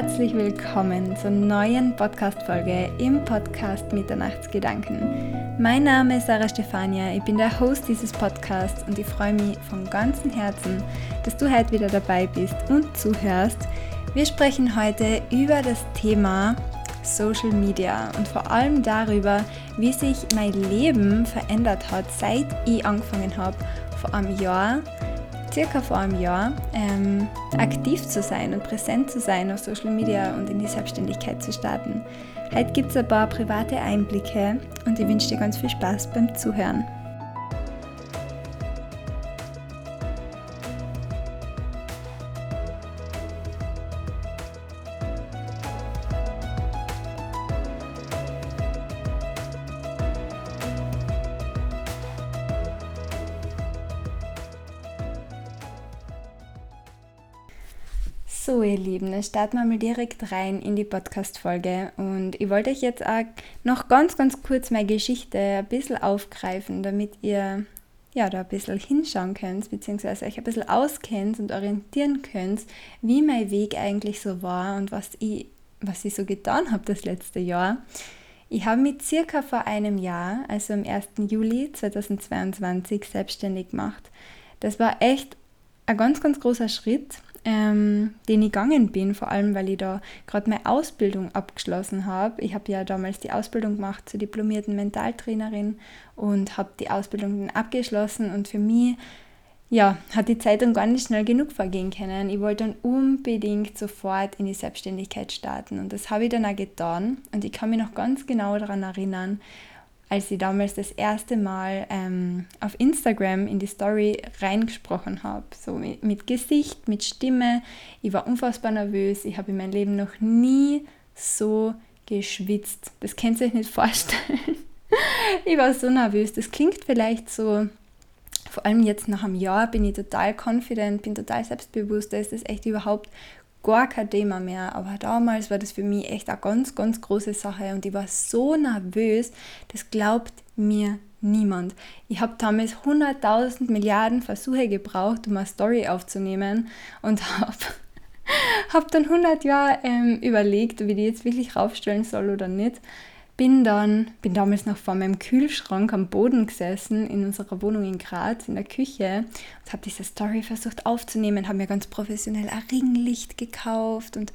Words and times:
herzlich 0.00 0.32
willkommen 0.32 1.16
zur 1.16 1.32
neuen 1.32 1.96
Podcast-Folge 1.96 2.88
im 2.98 3.24
Podcast 3.24 3.92
Mitternachtsgedanken. 3.92 5.34
Mein 5.58 5.82
Name 5.82 6.18
ist 6.18 6.28
Sarah 6.28 6.48
Stefania, 6.48 7.16
ich 7.16 7.24
bin 7.24 7.36
der 7.36 7.58
Host 7.58 7.88
dieses 7.88 8.12
Podcasts 8.12 8.84
und 8.86 8.96
ich 8.96 9.06
freue 9.06 9.32
mich 9.32 9.58
von 9.68 9.90
ganzem 9.90 10.30
Herzen, 10.30 10.84
dass 11.24 11.36
du 11.36 11.52
heute 11.52 11.72
wieder 11.72 11.88
dabei 11.88 12.28
bist 12.28 12.54
und 12.68 12.96
zuhörst. 12.96 13.58
Wir 14.14 14.24
sprechen 14.24 14.76
heute 14.80 15.20
über 15.32 15.62
das 15.62 15.84
Thema 16.00 16.54
Social 17.02 17.50
Media 17.50 18.12
und 18.16 18.28
vor 18.28 18.48
allem 18.48 18.84
darüber, 18.84 19.44
wie 19.78 19.92
sich 19.92 20.18
mein 20.32 20.52
Leben 20.52 21.26
verändert 21.26 21.90
hat, 21.90 22.04
seit 22.16 22.46
ich 22.68 22.86
angefangen 22.86 23.36
habe, 23.36 23.56
vor 24.00 24.14
einem 24.14 24.38
Jahr 24.38 24.78
circa 25.52 25.80
vor 25.80 25.98
einem 25.98 26.20
Jahr 26.20 26.52
ähm, 26.74 27.26
aktiv 27.56 28.06
zu 28.06 28.22
sein 28.22 28.54
und 28.54 28.62
präsent 28.62 29.10
zu 29.10 29.20
sein 29.20 29.50
auf 29.50 29.60
Social 29.60 29.90
Media 29.90 30.34
und 30.34 30.50
in 30.50 30.58
die 30.58 30.66
Selbstständigkeit 30.66 31.42
zu 31.42 31.52
starten. 31.52 32.02
Heute 32.54 32.72
gibt 32.72 32.90
es 32.90 32.96
ein 32.96 33.08
paar 33.08 33.26
private 33.26 33.78
Einblicke 33.78 34.58
und 34.86 34.98
ich 34.98 35.06
wünsche 35.06 35.28
dir 35.28 35.38
ganz 35.38 35.58
viel 35.58 35.70
Spaß 35.70 36.10
beim 36.12 36.34
Zuhören. 36.34 36.84
Ihr 58.68 58.78
Lieben, 58.78 59.10
dann 59.10 59.22
starten 59.22 59.56
wir 59.56 59.64
mal 59.64 59.78
direkt 59.78 60.30
rein 60.30 60.60
in 60.60 60.76
die 60.76 60.84
Podcast-Folge. 60.84 61.92
Und 61.96 62.40
ich 62.40 62.50
wollte 62.50 62.70
euch 62.70 62.82
jetzt 62.82 63.04
auch 63.04 63.24
noch 63.64 63.88
ganz, 63.88 64.16
ganz 64.16 64.42
kurz 64.42 64.70
meine 64.70 64.86
Geschichte 64.86 65.38
ein 65.38 65.66
bisschen 65.66 65.96
aufgreifen, 65.96 66.82
damit 66.82 67.14
ihr 67.22 67.64
ja, 68.14 68.28
da 68.30 68.40
ein 68.40 68.48
bisschen 68.48 68.78
hinschauen 68.78 69.34
könnt, 69.34 69.70
beziehungsweise 69.70 70.26
euch 70.26 70.38
ein 70.38 70.44
bisschen 70.44 70.68
auskennt 70.68 71.38
und 71.38 71.52
orientieren 71.52 72.22
könnt, 72.22 72.62
wie 73.00 73.22
mein 73.22 73.50
Weg 73.50 73.76
eigentlich 73.76 74.20
so 74.20 74.42
war 74.42 74.76
und 74.76 74.92
was 74.92 75.10
ich, 75.18 75.46
was 75.80 76.04
ich 76.04 76.14
so 76.14 76.24
getan 76.24 76.70
habe 76.70 76.84
das 76.84 77.04
letzte 77.04 77.38
Jahr. 77.38 77.78
Ich 78.50 78.64
habe 78.64 78.80
mich 78.80 79.02
circa 79.02 79.42
vor 79.42 79.66
einem 79.66 79.98
Jahr, 79.98 80.44
also 80.48 80.72
am 80.72 80.84
1. 80.84 81.08
Juli 81.30 81.70
2022, 81.72 83.04
selbstständig 83.04 83.70
gemacht. 83.70 84.10
Das 84.60 84.80
war 84.80 84.96
echt 85.00 85.36
ein 85.86 85.96
ganz, 85.96 86.20
ganz 86.20 86.40
großer 86.40 86.68
Schritt 86.68 87.18
ähm, 87.48 88.14
den 88.28 88.42
ich 88.42 88.52
gegangen 88.52 88.92
bin, 88.92 89.14
vor 89.14 89.30
allem 89.30 89.54
weil 89.54 89.70
ich 89.70 89.78
da 89.78 90.02
gerade 90.26 90.50
meine 90.50 90.66
Ausbildung 90.66 91.34
abgeschlossen 91.34 92.04
habe. 92.04 92.42
Ich 92.42 92.52
habe 92.52 92.70
ja 92.70 92.84
damals 92.84 93.20
die 93.20 93.32
Ausbildung 93.32 93.76
gemacht 93.76 94.06
zur 94.06 94.20
diplomierten 94.20 94.76
Mentaltrainerin 94.76 95.78
und 96.14 96.58
habe 96.58 96.68
die 96.78 96.90
Ausbildung 96.90 97.46
dann 97.46 97.56
abgeschlossen 97.56 98.34
und 98.34 98.48
für 98.48 98.58
mich 98.58 98.96
ja, 99.70 99.96
hat 100.14 100.28
die 100.28 100.38
Zeit 100.38 100.60
dann 100.60 100.74
gar 100.74 100.86
nicht 100.86 101.06
schnell 101.06 101.24
genug 101.24 101.52
vergehen 101.52 101.90
können. 101.90 102.28
Ich 102.28 102.40
wollte 102.40 102.64
dann 102.64 102.76
unbedingt 102.82 103.78
sofort 103.78 104.34
in 104.36 104.46
die 104.46 104.54
Selbstständigkeit 104.54 105.32
starten 105.32 105.78
und 105.78 105.92
das 105.92 106.10
habe 106.10 106.24
ich 106.24 106.30
dann 106.30 106.44
auch 106.44 106.56
getan 106.56 107.18
und 107.32 107.46
ich 107.46 107.52
kann 107.52 107.70
mich 107.70 107.78
noch 107.78 107.94
ganz 107.94 108.26
genau 108.26 108.58
daran 108.58 108.82
erinnern, 108.82 109.40
als 110.08 110.30
ich 110.30 110.38
damals 110.38 110.74
das 110.74 110.90
erste 110.90 111.36
Mal 111.36 111.86
ähm, 111.90 112.46
auf 112.60 112.74
Instagram 112.78 113.46
in 113.46 113.58
die 113.58 113.66
Story 113.66 114.22
reingesprochen 114.40 115.22
habe. 115.22 115.44
So 115.58 115.74
mit, 115.74 116.02
mit, 116.02 116.26
Gesicht, 116.26 116.88
mit 116.88 117.04
Stimme. 117.04 117.62
Ich 118.00 118.12
war 118.12 118.26
unfassbar 118.26 118.70
nervös. 118.70 119.24
Ich 119.24 119.36
habe 119.36 119.50
in 119.50 119.58
meinem 119.58 119.72
Leben 119.72 119.96
noch 119.96 120.18
nie 120.20 120.86
so 121.14 121.74
geschwitzt. 122.06 122.92
Das 123.00 123.16
könnt 123.16 123.40
ihr 123.40 123.48
euch 123.48 123.54
nicht 123.54 123.70
vorstellen. 123.70 124.56
ich 125.44 125.58
war 125.58 125.74
so 125.74 125.90
nervös. 125.90 126.32
Das 126.32 126.50
klingt 126.50 126.84
vielleicht 126.84 127.28
so, 127.28 127.66
vor 128.50 128.64
allem 128.64 128.82
jetzt 128.82 129.08
nach 129.08 129.24
einem 129.24 129.34
Jahr 129.34 129.70
bin 129.70 129.84
ich 129.84 129.94
total 129.94 130.34
confident, 130.34 131.02
bin 131.02 131.14
total 131.14 131.44
selbstbewusst. 131.44 132.14
Da 132.14 132.16
ist 132.16 132.32
das 132.32 132.46
echt 132.46 132.64
überhaupt 132.64 133.10
gar 133.62 133.88
kein 133.88 134.10
Thema 134.10 134.40
mehr. 134.40 134.74
Aber 134.74 134.96
damals 134.98 135.50
war 135.50 135.58
das 135.58 135.72
für 135.72 135.82
mich 135.82 136.10
echt 136.10 136.28
eine 136.28 136.38
ganz, 136.38 136.74
ganz 136.74 137.00
große 137.00 137.34
Sache 137.34 137.74
und 137.74 137.84
ich 137.84 137.92
war 137.92 138.06
so 138.06 138.56
nervös, 138.56 139.32
das 139.68 139.90
glaubt 139.90 140.32
mir 140.56 140.98
niemand. 141.20 141.74
Ich 142.08 142.20
habe 142.20 142.34
damals 142.38 142.76
100.000 142.84 143.70
Milliarden 143.70 144.22
Versuche 144.22 144.68
gebraucht, 144.68 145.26
um 145.26 145.36
eine 145.36 145.46
Story 145.46 145.88
aufzunehmen 145.88 146.68
und 147.02 147.40
habe 147.40 147.52
hab 148.72 148.90
dann 148.90 149.04
100 149.04 149.44
Jahre 149.44 149.78
ähm, 149.82 150.18
überlegt, 150.20 150.80
ob 150.80 150.88
ich 150.88 150.96
die 150.96 151.04
jetzt 151.04 151.24
wirklich 151.24 151.56
raufstellen 151.56 152.04
soll 152.04 152.30
oder 152.30 152.48
nicht 152.48 152.80
bin 153.38 153.62
dann, 153.62 154.10
bin 154.20 154.34
damals 154.34 154.66
noch 154.66 154.76
vor 154.76 154.96
meinem 154.96 155.20
Kühlschrank 155.20 155.92
am 155.92 156.08
Boden 156.08 156.46
gesessen 156.46 157.08
in 157.08 157.24
unserer 157.24 157.62
Wohnung 157.62 157.84
in 157.84 157.96
Graz 157.96 158.48
in 158.48 158.56
der 158.56 158.64
Küche 158.64 159.24
und 159.64 159.72
habe 159.72 159.82
diese 159.84 160.02
Story 160.02 160.42
versucht 160.42 160.84
aufzunehmen, 160.86 161.46
habe 161.46 161.56
mir 161.56 161.68
ganz 161.68 161.86
professionell 161.86 162.48
ein 162.48 162.64
Ringlicht 162.70 163.38
gekauft 163.38 164.16
und 164.16 164.32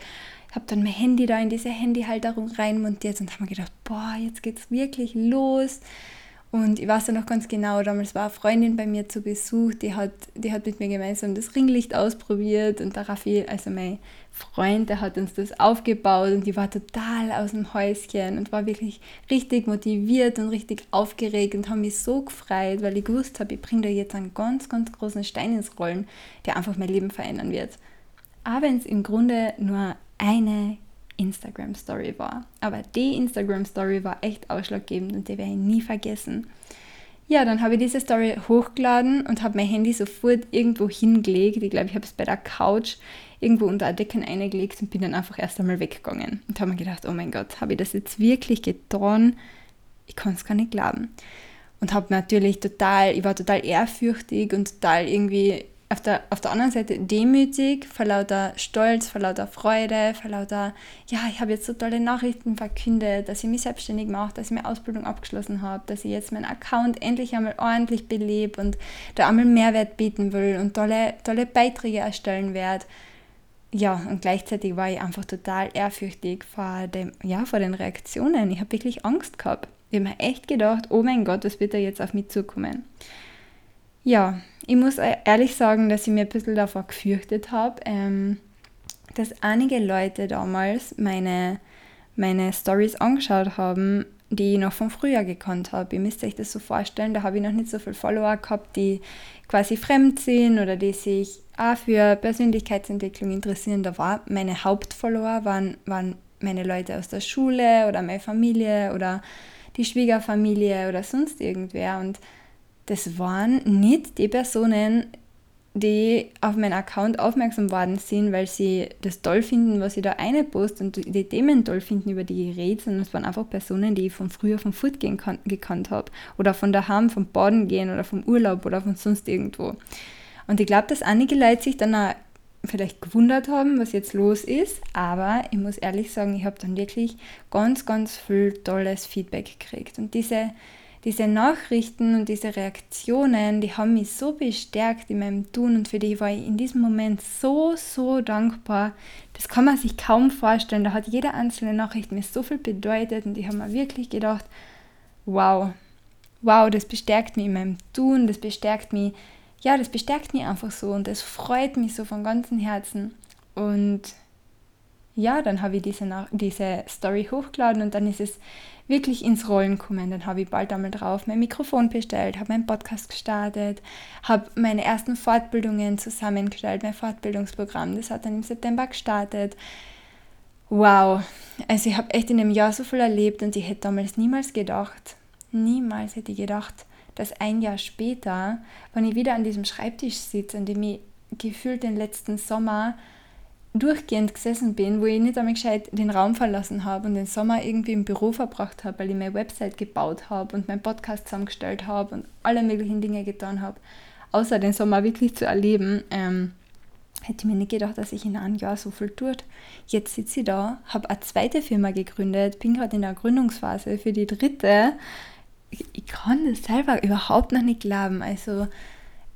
habe 0.53 0.66
dann 0.68 0.84
mein 0.84 0.94
Handy 0.94 1.25
da 1.25 1.38
in 1.38 1.50
diese 1.50 1.69
Handyhalterung 1.69 2.50
reinmontiert 2.52 3.19
und 3.19 3.30
habe 3.34 3.44
mir 3.44 3.50
gedacht, 3.50 3.74
boah, 3.84 4.16
jetzt 4.18 4.42
geht's 4.42 4.72
wirklich 4.72 5.16
los. 5.16 5.81
Und 6.53 6.78
ich 6.78 6.88
weiß 6.88 7.08
ja 7.08 7.14
noch 7.14 7.25
ganz 7.25 7.47
genau, 7.47 7.81
damals 7.81 8.14
war 8.14 8.25
eine 8.25 8.30
Freundin 8.30 8.75
bei 8.75 8.86
mir 8.86 9.09
zu 9.09 9.22
Besuch, 9.22 9.74
die 9.74 9.96
hat, 9.96 10.12
die 10.36 10.53
hat 10.53 10.68
mit 10.68 10.80
mir 10.80 10.88
gemeinsam 10.88 11.34
das 11.34 11.56
Ringlicht 11.56 11.96
ausprobiert 11.96 12.80
und 12.80 12.96
der 12.96 13.09
Raffi, 13.09 13.44
also 13.50 13.72
mein 13.72 13.97
Freund, 14.30 14.88
der 14.88 15.02
hat 15.02 15.18
uns 15.18 15.34
das 15.34 15.59
aufgebaut 15.59 16.31
und 16.31 16.46
die 16.46 16.56
war 16.56 16.69
total 16.69 17.31
aus 17.31 17.53
dem 17.53 17.74
Häuschen 17.74 18.38
und 18.38 18.52
war 18.52 18.68
wirklich 18.68 19.02
richtig 19.31 19.66
motiviert 19.66 20.38
und 20.38 20.50
richtig 20.50 20.84
aufgeregt 20.92 21.56
und 21.56 21.69
haben 21.69 21.81
mich 21.81 21.97
so 21.97 22.22
gefreut, 22.22 22.84
weil 22.84 22.97
ich 22.97 23.06
gewusst 23.06 23.40
habe, 23.40 23.56
ich 23.56 23.62
bringe 23.62 23.81
da 23.81 23.90
jetzt 23.90 24.13
einen 24.13 24.36
ganz, 24.36 24.69
ganz 24.69 24.92
großen 24.92 25.24
Stein 25.24 25.56
ins 25.56 25.80
Rollen, 25.80 26.08
der 26.46 26.56
einfach 26.56 26.78
mein 26.78 26.90
Leben 26.90 27.09
verändern 27.09 27.52
wird. 27.52 27.80
Aber 28.44 28.68
wenn 28.68 28.78
es 28.78 28.86
im 28.86 29.02
Grunde 29.02 29.56
nur 29.58 29.96
eine 30.19 30.78
Instagram 31.18 31.75
Story 31.75 32.13
war. 32.18 32.46
Aber 32.59 32.81
die 32.96 33.16
Instagram 33.16 33.66
Story 33.66 34.03
war 34.03 34.18
echt 34.22 34.50
ausschlaggebend 34.50 35.13
und 35.13 35.28
die 35.28 35.38
werde 35.38 35.51
ich 35.51 35.57
nie 35.57 35.81
vergessen. 35.81 36.47
Ja, 37.28 37.46
dann 37.46 37.62
habe 37.62 37.75
ich 37.75 37.79
diese 37.79 38.00
Story 38.00 38.35
hochgeladen 38.47 39.25
und 39.25 39.41
habe 39.41 39.57
mein 39.57 39.68
Handy 39.68 39.94
sofort 39.94 40.47
irgendwo 40.51 40.90
hingelegt. 40.90 41.63
Ich 41.63 41.72
glaube, 41.72 41.88
ich 41.88 41.96
habe 41.96 42.06
es 42.06 42.13
bei 42.13 42.25
der 42.25 42.38
Couch 42.38 42.97
irgendwo 43.40 43.66
unter 43.66 43.85
der 43.85 43.94
Decke 43.94 44.19
eingelegt 44.19 44.81
und 44.81 44.90
bin 44.90 45.01
dann 45.01 45.13
einfach 45.13 45.40
erst 45.40 45.59
einmal 45.59 45.79
weggegangen. 45.79 46.41
Und 46.47 46.59
habe 46.59 46.72
mir 46.72 46.78
gedacht, 46.78 47.06
oh 47.07 47.12
mein 47.12 47.31
Gott, 47.31 47.62
habe 47.62 47.74
ich 47.74 47.78
das 47.78 47.94
jetzt 47.94 48.19
wirklich 48.19 48.62
getan? 48.62 49.38
Ich 50.06 50.16
kann 50.16 50.34
es 50.34 50.45
gar 50.45 50.56
nicht 50.56 50.72
glauben. 50.72 51.09
Und 51.80 51.94
habe 51.94 52.07
natürlich 52.09 52.59
total, 52.59 53.16
ich 53.18 53.24
war 53.24 53.35
total 53.35 53.66
ehrfürchtig 53.66 54.53
und 54.53 54.81
total 54.81 55.07
irgendwie 55.07 55.66
auf 55.94 56.02
der, 56.02 56.24
auf 56.31 56.42
der 56.42 56.52
anderen 56.52 56.72
Seite 56.72 56.98
demütig, 56.98 57.86
vor 57.86 58.06
lauter 58.06 58.54
Stolz, 58.56 59.08
vor 59.08 59.22
lauter 59.22 59.46
Freude, 59.46 60.16
vor 60.20 60.31
lauter, 60.31 60.74
ja, 61.08 61.20
ich 61.30 61.40
habe 61.40 61.52
jetzt 61.52 61.66
so 61.66 61.74
tolle 61.74 62.00
Nachrichten 62.00 62.58
verkündet, 62.58 63.30
dass 63.30 63.44
ich 63.44 63.50
mich 63.50 63.62
selbstständig 63.62 64.08
mache, 64.08 64.34
dass 64.34 64.48
ich 64.48 64.52
meine 64.52 64.68
Ausbildung 64.68 65.06
abgeschlossen 65.06 65.62
habe, 65.62 65.84
dass 65.86 66.04
ich 66.04 66.09
jetzt 66.09 66.31
meinen 66.31 66.46
Account 66.46 67.02
endlich 67.04 67.36
einmal 67.36 67.54
ordentlich 67.59 68.08
belebe 68.08 68.59
und 68.59 68.78
da 69.14 69.30
einmal 69.30 69.46
Mehrwert 69.46 69.96
bieten 69.96 70.34
will 70.34 70.58
und 70.59 70.74
tolle, 70.74 71.14
tolle 71.24 71.46
Beiträge 71.46 72.00
erstellen 72.00 72.56
werde. 72.56 72.86
Ja, 73.72 74.02
und 74.10 74.22
gleichzeitig 74.22 74.75
war 74.75 74.90
ich 74.90 75.00
einfach 75.00 75.25
total 75.25 75.70
ehrfürchtig 75.75 76.44
vor, 76.44 76.88
dem, 76.88 77.12
ja, 77.22 77.46
vor 77.46 77.60
den 77.60 77.75
Reaktionen. 77.75 78.50
Ich 78.50 78.60
habe 78.60 78.72
wirklich 78.72 79.06
Angst 79.06 79.38
gehabt. 79.38 79.68
Ich 79.92 80.00
habe 80.00 80.10
mir 80.10 80.20
echt 80.20 80.48
gedacht, 80.48 80.86
oh 80.90 81.04
mein 81.04 81.24
Gott, 81.24 81.45
was 81.45 81.60
wird 81.60 81.75
da 81.75 81.78
jetzt 81.78 82.01
auf 82.01 82.16
mich 82.16 82.30
zukommen? 82.30 82.84
Ja, 84.04 84.42
ich 84.65 84.75
muss 84.75 84.98
e-, 84.98 85.18
ehrlich 85.25 85.56
sagen, 85.56 85.89
dass 85.89 86.07
ich 86.07 86.13
mir 86.13 86.21
ein 86.21 86.30
bisschen 86.30 86.56
davor 86.56 86.83
gefürchtet 86.83 87.51
habe, 87.51 87.81
ähm, 87.86 88.38
dass 89.15 89.42
einige 89.42 89.80
Leute 89.80 90.27
damals 90.27 90.95
meine, 90.98 91.60
meine 92.15 92.51
Stories 92.54 92.95
angeschaut 92.95 93.57
haben, 93.57 94.06
die 94.30 94.54
ich 94.54 94.60
noch 94.60 94.74
von 94.74 94.89
früher 94.89 95.24
gekannt 95.24 95.71
habe. 95.71 95.95
Ihr 95.95 96.01
müsst 96.01 96.24
euch 96.24 96.36
das 96.36 96.51
so 96.51 96.60
vorstellen, 96.60 97.13
da 97.13 97.24
habe 97.24 97.38
ich 97.38 97.44
noch 97.44 97.51
nicht 97.51 97.69
so 97.69 97.80
viele 97.80 97.94
Follower 97.94 98.38
gehabt, 98.38 98.75
die 98.75 99.01
quasi 99.48 99.77
fremd 99.77 100.19
sind 100.19 100.60
oder 100.60 100.75
die 100.75 100.94
sich 100.94 101.42
auch 101.57 101.77
für 101.77 102.16
Persönlichkeitsentwicklung 102.16 103.31
interessieren. 103.31 103.83
Da 103.83 103.98
war 103.98 104.21
meine 104.27 104.63
Hauptfollower 104.63 105.45
waren, 105.45 105.77
waren 105.86 106.16
meine 106.39 106.63
Leute 106.63 106.98
aus 106.98 107.07
der 107.09 107.21
Schule 107.21 107.88
oder 107.88 108.01
meine 108.01 108.19
Familie 108.19 108.94
oder 108.95 109.21
die 109.77 109.86
Schwiegerfamilie 109.86 110.89
oder 110.89 111.04
sonst 111.04 111.39
irgendwer. 111.39 112.00
Und 112.00 112.19
das 112.85 113.18
waren 113.18 113.62
nicht 113.80 114.18
die 114.18 114.27
Personen, 114.27 115.07
die 115.75 116.30
auf 116.41 116.56
meinen 116.56 116.74
Account 116.74 117.18
aufmerksam 117.18 117.71
worden 117.71 117.97
sind, 117.97 118.31
weil 118.31 118.45
sie 118.45 118.89
das 119.01 119.21
toll 119.21 119.41
finden, 119.41 119.80
was 119.80 119.97
ich 119.97 120.03
da 120.03 120.12
eine 120.12 120.44
post 120.44 120.81
und 120.81 120.97
die 120.97 121.24
Themen 121.24 121.65
toll 121.65 121.81
finden, 121.81 122.12
über 122.12 122.24
die 122.24 122.51
ich 122.51 122.57
rede, 122.57 122.81
sondern 122.81 123.01
es 123.01 123.13
waren 123.13 123.25
einfach 123.25 123.50
Personen, 123.50 123.95
die 123.95 124.07
ich 124.07 124.13
von 124.13 124.30
früher 124.30 124.59
vom 124.59 124.71
Footgehen 124.71 125.19
gekannt 125.45 125.89
habe 125.89 126.12
oder 126.38 126.53
von 126.53 126.71
daheim, 126.71 127.09
vom 127.09 127.25
Baden 127.25 127.68
gehen 127.68 127.89
oder 127.89 128.03
vom 128.03 128.24
Urlaub 128.24 128.65
oder 128.68 128.81
von 128.81 128.95
sonst 128.95 129.27
irgendwo. 129.27 129.75
Und 130.45 130.59
ich 130.59 130.68
glaube, 130.68 130.88
dass 130.88 131.01
einige 131.01 131.35
Leute 131.35 131.63
sich 131.63 131.77
dann 131.77 131.95
auch 131.95 132.13
vielleicht 132.65 133.01
gewundert 133.01 133.47
haben, 133.47 133.80
was 133.80 133.91
jetzt 133.91 134.13
los 134.13 134.44
ist. 134.44 134.80
Aber 134.94 135.44
ich 135.51 135.57
muss 135.57 135.77
ehrlich 135.77 136.12
sagen, 136.12 136.35
ich 136.35 136.45
habe 136.45 136.59
dann 136.62 136.77
wirklich 136.77 137.18
ganz, 137.51 137.85
ganz 137.85 138.18
viel 138.18 138.53
tolles 138.63 139.06
Feedback 139.06 139.59
gekriegt. 139.59 139.97
Und 139.97 140.13
diese, 140.13 140.51
diese 141.04 141.28
Nachrichten 141.28 142.16
und 142.16 142.30
diese 142.30 142.56
Reaktionen, 142.56 143.62
die 143.62 143.74
haben 143.74 143.94
mich 143.94 144.12
so 144.12 144.34
bestärkt 144.34 145.10
in 145.10 145.20
meinem 145.20 145.52
Tun 145.52 145.76
und 145.76 145.88
für 145.88 146.00
die 146.00 146.20
war 146.20 146.30
ich 146.30 146.46
in 146.46 146.58
diesem 146.58 146.82
Moment 146.82 147.22
so, 147.22 147.76
so 147.76 148.22
dankbar. 148.22 148.94
Das 149.34 149.48
kann 149.48 149.66
man 149.66 149.78
sich 149.78 149.98
kaum 149.98 150.32
vorstellen. 150.32 150.84
Da 150.84 150.94
hat 150.94 151.08
jede 151.08 151.34
einzelne 151.34 151.74
Nachricht 151.74 152.12
mir 152.12 152.24
so 152.24 152.44
viel 152.44 152.58
bedeutet 152.58 153.26
und 153.26 153.38
ich 153.38 153.48
habe 153.48 153.58
mir 153.58 153.74
wirklich 153.74 154.10
gedacht, 154.10 154.46
wow, 155.26 155.72
wow, 156.42 156.70
das 156.70 156.86
bestärkt 156.86 157.38
mich 157.38 157.48
in 157.48 157.54
meinem 157.54 157.78
Tun, 157.94 158.28
das 158.28 158.38
bestärkt 158.38 158.94
mich 158.94 159.14
ja, 159.64 159.78
das 159.78 159.90
bestärkt 159.90 160.34
mich 160.34 160.44
einfach 160.44 160.72
so 160.72 160.92
und 160.92 161.08
es 161.08 161.22
freut 161.22 161.78
mich 161.78 161.96
so 161.96 162.04
von 162.04 162.24
ganzem 162.24 162.60
Herzen. 162.60 163.16
Und 163.56 164.02
ja, 165.15 165.42
dann 165.42 165.62
habe 165.62 165.77
ich 165.77 165.81
diese, 165.83 166.27
diese 166.31 166.83
Story 166.89 167.27
hochgeladen 167.30 167.81
und 167.81 167.94
dann 167.94 168.07
ist 168.07 168.19
es 168.19 168.39
wirklich 168.88 169.24
ins 169.24 169.48
Rollen 169.48 169.77
gekommen. 169.77 170.10
Dann 170.10 170.25
habe 170.25 170.42
ich 170.42 170.50
bald 170.50 170.74
einmal 170.74 170.92
drauf 170.92 171.27
mein 171.27 171.39
Mikrofon 171.39 171.89
bestellt, 171.89 172.38
habe 172.38 172.51
meinen 172.51 172.65
Podcast 172.65 173.10
gestartet, 173.10 173.81
habe 174.24 174.50
meine 174.56 174.83
ersten 174.83 175.15
Fortbildungen 175.15 175.98
zusammengestellt, 175.98 176.83
mein 176.83 176.94
Fortbildungsprogramm, 176.94 177.95
das 177.95 178.12
hat 178.12 178.25
dann 178.25 178.38
im 178.38 178.44
September 178.44 178.88
gestartet. 178.88 179.56
Wow, 180.69 181.21
also 181.68 181.89
ich 181.89 181.98
habe 181.98 182.13
echt 182.13 182.31
in 182.31 182.38
dem 182.38 182.50
Jahr 182.50 182.74
so 182.74 182.83
viel 182.83 183.00
erlebt 183.00 183.44
und 183.44 183.56
ich 183.56 183.68
hätte 183.68 183.81
damals 183.81 184.18
niemals 184.18 184.54
gedacht, 184.54 185.16
niemals 185.51 186.16
hätte 186.16 186.31
ich 186.31 186.39
gedacht, 186.39 186.86
dass 187.16 187.39
ein 187.39 187.62
Jahr 187.62 187.77
später, 187.77 188.57
wenn 188.94 189.06
ich 189.06 189.13
wieder 189.13 189.36
an 189.36 189.44
diesem 189.44 189.66
Schreibtisch 189.66 190.16
sitze, 190.16 190.57
an 190.57 190.66
dem 190.66 190.81
ich 190.81 191.00
gefühlt 191.38 191.83
den 191.83 191.95
letzten 191.95 192.39
Sommer 192.39 192.95
durchgehend 193.74 194.34
gesessen 194.34 194.75
bin, 194.75 195.02
wo 195.02 195.06
ich 195.06 195.20
nicht 195.20 195.38
einmal 195.38 195.56
gescheit 195.56 195.90
den 195.92 196.10
Raum 196.10 196.36
verlassen 196.36 196.86
habe 196.86 197.08
und 197.08 197.16
den 197.16 197.25
Sommer 197.25 197.64
irgendwie 197.64 197.94
im 197.94 198.06
Büro 198.06 198.31
verbracht 198.31 198.84
habe, 198.84 199.00
weil 199.00 199.10
ich 199.10 199.16
meine 199.16 199.34
Website 199.34 199.78
gebaut 199.78 200.30
habe 200.30 200.56
und 200.56 200.68
meinen 200.68 200.81
Podcast 200.81 201.28
zusammengestellt 201.28 201.88
habe 201.88 202.16
und 202.16 202.25
alle 202.44 202.62
möglichen 202.62 203.02
Dinge 203.02 203.24
getan 203.24 203.62
habe, 203.62 203.80
außer 204.31 204.60
den 204.60 204.74
Sommer 204.74 205.04
wirklich 205.04 205.36
zu 205.36 205.46
erleben, 205.46 206.04
ähm, 206.12 206.52
hätte 207.22 207.40
ich 207.40 207.46
mir 207.46 207.56
nicht 207.56 207.72
gedacht, 207.72 207.98
dass 207.98 208.12
ich 208.12 208.25
in 208.25 208.38
einem 208.38 208.56
Jahr 208.56 208.78
so 208.78 208.92
viel 208.92 209.10
tut. 209.10 209.44
Jetzt 209.88 210.14
sitze 210.14 210.42
ich 210.42 210.46
da, 210.46 210.80
habe 210.86 211.10
eine 211.10 211.19
zweite 211.22 211.62
Firma 211.62 211.92
gegründet, 211.92 212.60
bin 212.60 212.76
gerade 212.76 212.96
in 212.96 213.02
der 213.02 213.14
Gründungsphase 213.14 213.98
für 213.98 214.14
die 214.14 214.28
dritte 214.28 214.94
ich 215.94 216.06
kann 216.06 216.50
das 216.50 216.64
selber 216.64 217.04
überhaupt 217.04 217.52
noch 217.52 217.62
nicht 217.62 217.81
glauben. 217.81 218.22
Also 218.22 218.68